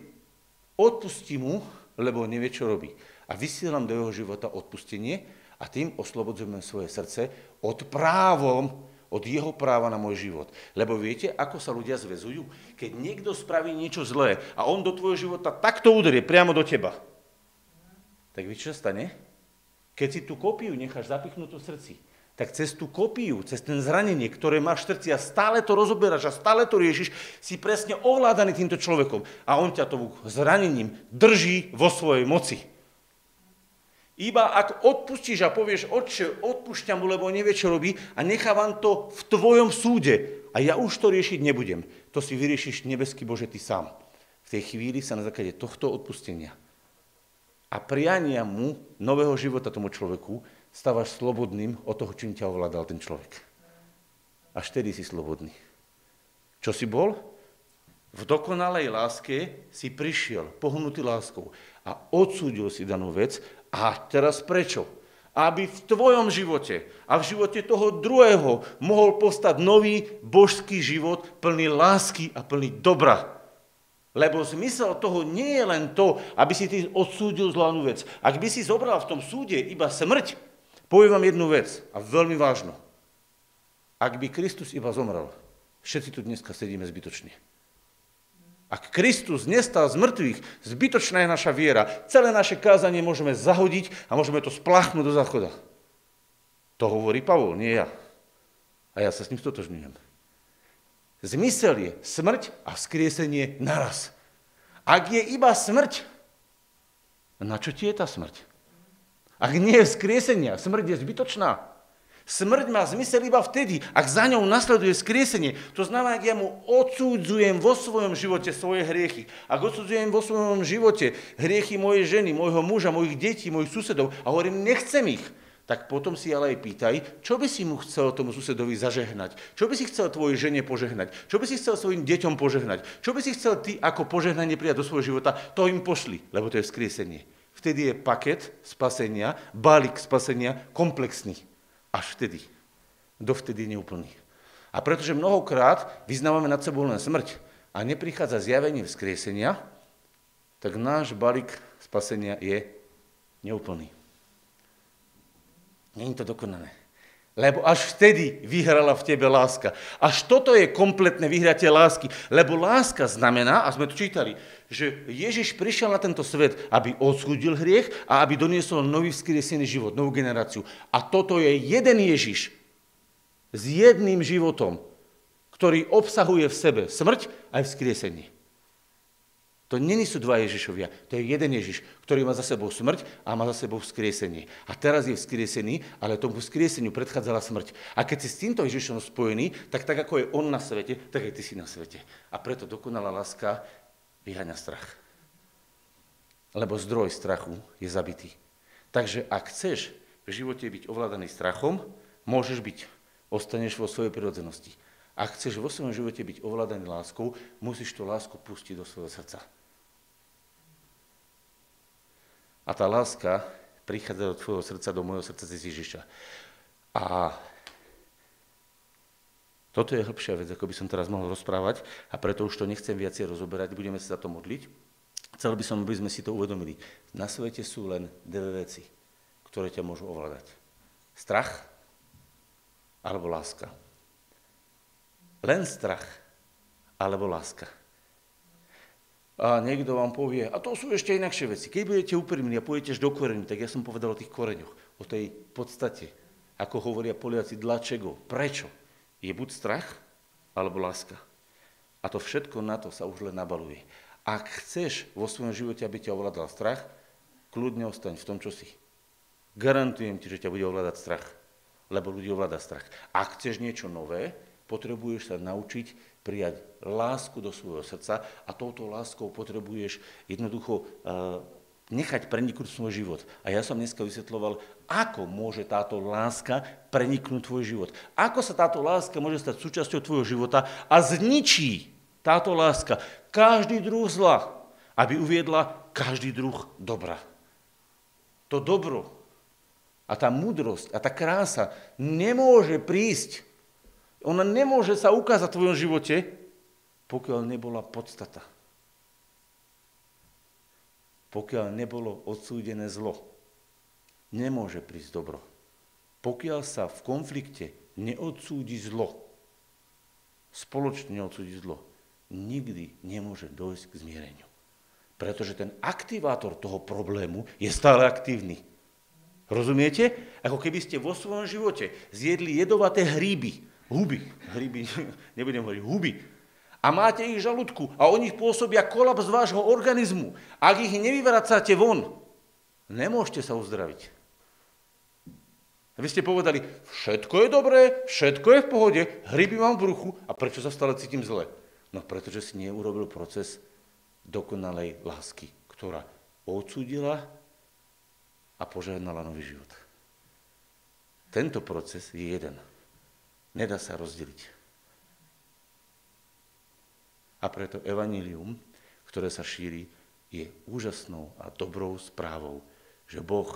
[0.75, 1.63] odpusti mu,
[1.95, 2.91] lebo nevie, čo robí.
[3.31, 5.23] A vysielam do jeho života odpustenie
[5.63, 7.31] a tým oslobodzujem svoje srdce
[7.63, 10.51] od právom, od jeho práva na môj život.
[10.75, 12.49] Lebo viete, ako sa ľudia zväzujú?
[12.75, 16.97] Keď niekto spraví niečo zlé a on do tvojho života takto uderie priamo do teba,
[18.33, 19.32] tak vieš, čo stane?
[20.03, 21.95] Keď si tú kopiu necháš zapichnutú v srdci,
[22.35, 26.27] tak cez tú kopiu, cez ten zranenie, ktoré máš v srdci a stále to rozoberáš
[26.27, 29.23] a stále to riešiš, si presne ovládaný týmto človekom.
[29.47, 32.67] A on ťa tomu zranením drží vo svojej moci.
[34.19, 39.07] Iba ak odpustíš a povieš, otče, odpúšťam mu, lebo nevie, čo robí a nechávam to
[39.07, 41.87] v tvojom súde a ja už to riešiť nebudem.
[42.11, 43.95] To si vyriešiš nebeský Bože ty sám.
[44.43, 46.59] V tej chvíli sa na základe tohto odpustenia
[47.73, 53.01] a priania mu nového života tomu človeku, stávaš slobodným od toho, čím ťa ovládal ten
[53.01, 53.41] človek.
[54.53, 55.49] Až vtedy si slobodný.
[56.61, 57.17] Čo si bol?
[58.13, 61.49] V dokonalej láske si prišiel, pohnutý láskou
[61.89, 63.41] a odsúdil si danú vec.
[63.73, 64.85] A teraz prečo?
[65.33, 71.73] Aby v tvojom živote a v živote toho druhého mohol postať nový božský život plný
[71.73, 73.42] lásky a plný dobra.
[74.13, 78.05] Lebo zmysel toho nie je len to, aby si ty odsúdil zlanú vec.
[78.21, 80.37] Ak by si zobral v tom súde iba smrť,
[80.93, 82.77] poviem vám jednu vec, a veľmi vážnu.
[83.97, 85.33] Ak by Kristus iba zomrel,
[85.81, 87.33] všetci tu dneska sedíme zbytočne.
[88.73, 91.85] Ak Kristus nestal z mŕtvych, zbytočná je naša viera.
[92.09, 95.53] Celé naše kázanie môžeme zahodiť a môžeme to spláchnuť do záchoda.
[96.81, 97.87] To hovorí Pavol, nie ja.
[98.97, 99.93] A ja sa s ním stotožňujem.
[101.23, 104.11] Zmysel je smrť a vzkriesenie naraz.
[104.83, 106.03] Ak je iba smrť,
[107.39, 108.43] na čo ti je tá smrť?
[109.39, 111.63] Ak nie je vzkriesenia, smrť je zbytočná.
[112.23, 115.59] Smrť má zmysel iba vtedy, ak za ňou nasleduje skriesenie.
[115.75, 119.27] To znamená, ak ja mu odsúdzujem vo svojom živote svoje hriechy.
[119.51, 124.31] Ak odsúdzujem vo svojom živote hriechy mojej ženy, môjho muža, mojich detí, mojich susedov a
[124.31, 125.25] hovorím, nechcem ich,
[125.63, 129.71] tak potom si ale aj pýtaj, čo by si mu chcel tomu susedovi zažehnať, čo
[129.71, 133.21] by si chcel tvojej žene požehnať, čo by si chcel svojim deťom požehnať, čo by
[133.23, 136.67] si chcel ty ako požehnanie prijať do svojho života, to im pošli, lebo to je
[136.67, 137.23] vzkriesenie.
[137.55, 141.39] Vtedy je paket spasenia, balík spasenia komplexný.
[141.93, 142.41] Až vtedy.
[143.23, 144.09] Dovtedy neúplný.
[144.73, 147.37] A pretože mnohokrát vyznávame nad sebou len smrť
[147.77, 149.61] a neprichádza zjavenie vzkriesenia,
[150.59, 152.65] tak náš balík spasenia je
[153.45, 154.02] neúplný.
[155.97, 156.73] Není to dokonané.
[157.33, 159.73] Lebo až vtedy vyhrala v tebe láska.
[159.97, 162.13] Až toto je kompletné vyhratie lásky.
[162.29, 164.37] Lebo láska znamená, a sme to čítali,
[164.69, 169.97] že Ježiš prišiel na tento svet, aby odsúdil hriech a aby doniesol nový vzkriesený život,
[169.97, 170.61] novú generáciu.
[170.93, 172.53] A toto je jeden Ježiš
[173.53, 174.81] s jedným životom,
[175.57, 178.32] ktorý obsahuje v sebe smrť aj vzkriesenie.
[179.73, 183.33] To není sú dva Ježišovia, to je jeden Ježiš, ktorý má za sebou smrť a
[183.33, 184.45] má za sebou vzkriesenie.
[184.69, 187.73] A teraz je vzkriesený, ale tomu vzkrieseniu predchádzala smrť.
[187.97, 191.25] A keď si s týmto Ježišom spojený, tak tak ako je on na svete, tak
[191.25, 192.05] aj ty si na svete.
[192.29, 193.65] A preto dokonalá láska
[194.29, 194.85] vyháňa strach.
[196.53, 198.29] Lebo zdroj strachu je zabitý.
[198.93, 199.97] Takže ak chceš
[200.29, 201.81] v živote byť ovládaný strachom,
[202.29, 202.85] môžeš byť.
[203.33, 204.77] Ostaneš vo svojej prirodzenosti.
[205.17, 207.33] Ak chceš vo svojom živote byť ovládaný láskou,
[207.65, 209.41] musíš tú lásku pustiť do svojho srdca.
[212.63, 213.43] A tá láska
[213.83, 216.01] prichádza do tvojho srdca, do môjho srdca cez Ježiša.
[216.95, 217.35] A
[219.73, 221.81] toto je hĺbšia vec, ako by som teraz mohol rozprávať
[222.13, 224.69] a preto už to nechcem viacej rozoberať, budeme sa za to modliť.
[225.41, 226.77] Chcel by som, aby sme si to uvedomili.
[227.17, 228.85] Na svete sú len dve veci,
[229.49, 230.45] ktoré ťa môžu ovládať.
[231.17, 231.65] Strach
[233.01, 233.73] alebo láska.
[235.41, 236.05] Len strach
[237.01, 237.67] alebo láska.
[239.41, 241.73] A niekto vám povie, a to sú ešte inakšie veci.
[241.73, 245.05] Keď budete úprimní a pôjdete do koreňu, tak ja som povedal o tých koreňoch, o
[245.09, 246.13] tej podstate,
[246.61, 248.69] ako hovoria Poliaci, dlačego, prečo.
[249.25, 249.89] Je buď strach,
[250.53, 251.17] alebo láska.
[252.03, 253.81] A to všetko na to sa už len nabaluje.
[254.23, 256.85] Ak chceš vo svojom živote, aby ťa ovládal strach,
[257.51, 258.69] kľudne ostaň v tom, čo si.
[259.59, 261.25] Garantujem ti, že ťa bude ovládať strach,
[261.93, 262.87] lebo ľudí ovláda strach.
[263.13, 264.33] Ak chceš niečo nové,
[264.71, 269.99] potrebuješ sa naučiť prijať lásku do svojho srdca a touto láskou potrebuješ
[270.31, 271.43] jednoducho uh,
[271.93, 273.21] nechať preniknúť svoj život.
[273.45, 277.91] A ja som dneska vysvetloval, ako môže táto láska preniknúť tvoj život.
[278.17, 281.93] Ako sa táto láska môže stať súčasťou tvojho života a zničí
[282.25, 283.03] táto láska
[283.35, 284.65] každý druh zla,
[284.97, 287.21] aby uviedla každý druh dobra.
[288.49, 289.13] To dobro
[290.09, 293.52] a tá múdrosť a tá krása nemôže prísť
[294.23, 296.15] ona nemôže sa ukázať v tvojom živote,
[297.11, 298.41] pokiaľ nebola podstata.
[301.33, 303.19] Pokiaľ nebolo odsúdené zlo.
[304.33, 305.39] Nemôže prísť dobro.
[306.25, 307.67] Pokiaľ sa v konflikte
[307.99, 309.21] neodsúdi zlo,
[310.53, 311.83] spoločne neodsúdi zlo,
[312.33, 314.49] nikdy nemôže dojsť k zmiereniu.
[315.21, 318.61] Pretože ten aktivátor toho problému je stále aktívny.
[319.53, 320.17] Rozumiete?
[320.41, 324.25] Ako keby ste vo svojom živote zjedli jedovaté hríby, huby,
[324.57, 324.89] hryby,
[325.39, 326.13] nebudem hovoriť, huby.
[326.83, 330.35] A máte ich žalúdku a oni pôsobia kolaps vášho organizmu.
[330.59, 332.19] Ak ich nevyvracáte von,
[332.91, 334.11] nemôžete sa uzdraviť.
[336.03, 337.81] Vy ste povedali, všetko je dobré,
[338.11, 341.47] všetko je v pohode, hryby mám v bruchu a prečo sa stále cítim zle?
[341.95, 343.63] No pretože si neurobil proces
[344.27, 346.03] dokonalej lásky, ktorá
[346.49, 347.23] odsúdila
[348.59, 349.71] a požehnala nový život.
[351.31, 352.57] Tento proces je jeden.
[353.53, 354.41] Nedá sa rozdeliť.
[357.43, 358.57] A preto evanílium,
[359.11, 359.85] ktoré sa šíri,
[360.33, 362.65] je úžasnou a dobrou správou,
[363.05, 363.53] že Boh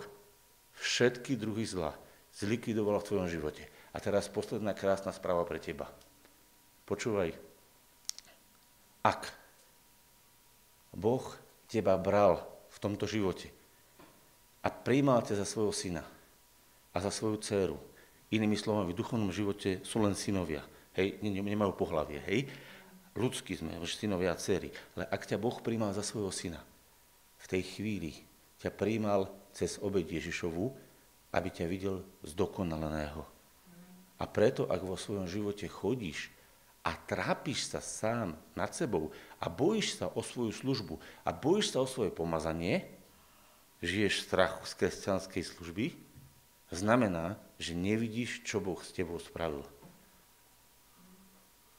[0.76, 1.96] všetky druhy zla
[2.36, 3.64] zlikvidoval v tvojom živote.
[3.96, 5.88] A teraz posledná krásna správa pre teba.
[6.84, 7.32] Počúvaj.
[9.00, 9.32] Ak
[10.92, 11.24] Boh
[11.72, 13.48] teba bral v tomto živote
[14.60, 16.04] a príjmal ťa za svojho syna
[16.92, 17.78] a za svoju dceru,
[18.34, 20.66] Inými slovami, v duchovnom živote sú len synovia.
[20.98, 22.50] Hej, nemajú pohlavie, hej.
[23.14, 24.72] Ľudskí sme, synovia a dcery.
[24.98, 26.60] Ale ak ťa Boh príjmal za svojho syna,
[27.40, 28.12] v tej chvíli
[28.58, 30.74] ťa príjmal cez obeď Ježišovu,
[31.32, 33.22] aby ťa videl zdokonaleného.
[34.16, 36.32] A preto, ak vo svojom živote chodíš
[36.80, 41.84] a trápiš sa sám nad sebou a bojíš sa o svoju službu a bojíš sa
[41.84, 42.88] o svoje pomazanie,
[43.84, 45.84] žiješ strachu z kresťanskej služby,
[46.76, 49.64] znamená, že nevidíš, čo Boh s tebou spravil.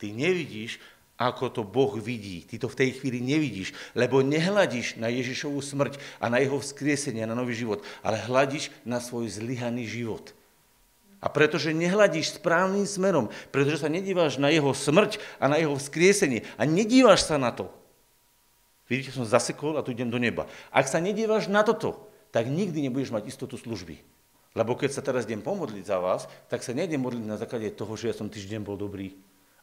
[0.01, 0.81] Ty nevidíš,
[1.17, 2.45] ako to Boh vidí.
[2.45, 7.25] Ty to v tej chvíli nevidíš, lebo nehľadíš na Ježišovú smrť a na jeho vzkriesenie,
[7.25, 10.37] na nový život, ale hľadíš na svoj zlyhaný život.
[11.17, 16.45] A pretože nehľadíš správnym smerom, pretože sa nedíváš na jeho smrť a na jeho vzkriesenie
[16.61, 17.73] a nedíváš sa na to.
[18.85, 20.45] Vidíte, som zasekol a tu idem do neba.
[20.69, 23.97] Ak sa nedíváš na toto, tak nikdy nebudeš mať istotu služby.
[24.57, 27.93] Lebo keď sa teraz idem pomodliť za vás, tak sa nejdem modliť na základe toho,
[27.93, 29.13] že ja som týždeň bol dobrý,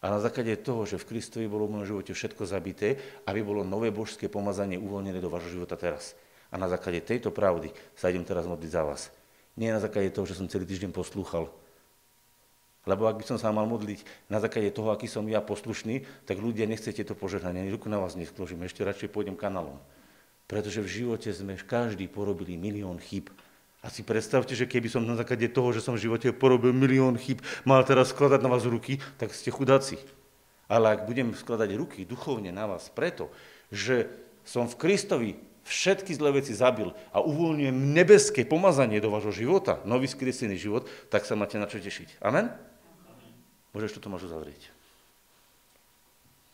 [0.05, 3.65] a na základe toho, že v Kristovi bolo v mojom živote všetko zabité, aby bolo
[3.65, 6.13] nové božské pomazanie uvoľnené do vášho života teraz.
[6.53, 9.09] A na základe tejto pravdy sa idem teraz modliť za vás.
[9.57, 11.49] Nie na základe toho, že som celý týždeň poslúchal.
[12.85, 16.37] Lebo ak by som sa mal modliť na základe toho, aký som ja poslušný, tak
[16.37, 19.81] ľudia nechcete to požehnanie, ani ruku na vás neskložím, ešte radšej pôjdem kanálom.
[20.45, 23.33] Pretože v živote sme každý porobili milión chyb
[23.85, 27.21] a si predstavte, že keby som na základe toho, že som v živote porobil milión
[27.21, 30.01] chyb, mal teraz skladať na vás ruky, tak ste chudáci.
[30.65, 33.29] Ale ak budem skladať ruky duchovne na vás preto,
[33.69, 34.09] že
[34.49, 35.31] som v Kristovi
[35.69, 41.29] všetky zlé veci zabil a uvoľňujem nebeské pomazanie do vášho života, nový skriesený život, tak
[41.29, 42.25] sa máte na čo tešiť.
[42.25, 42.53] Amen?
[43.77, 44.74] Môžeš to Tomáš uzavrieť.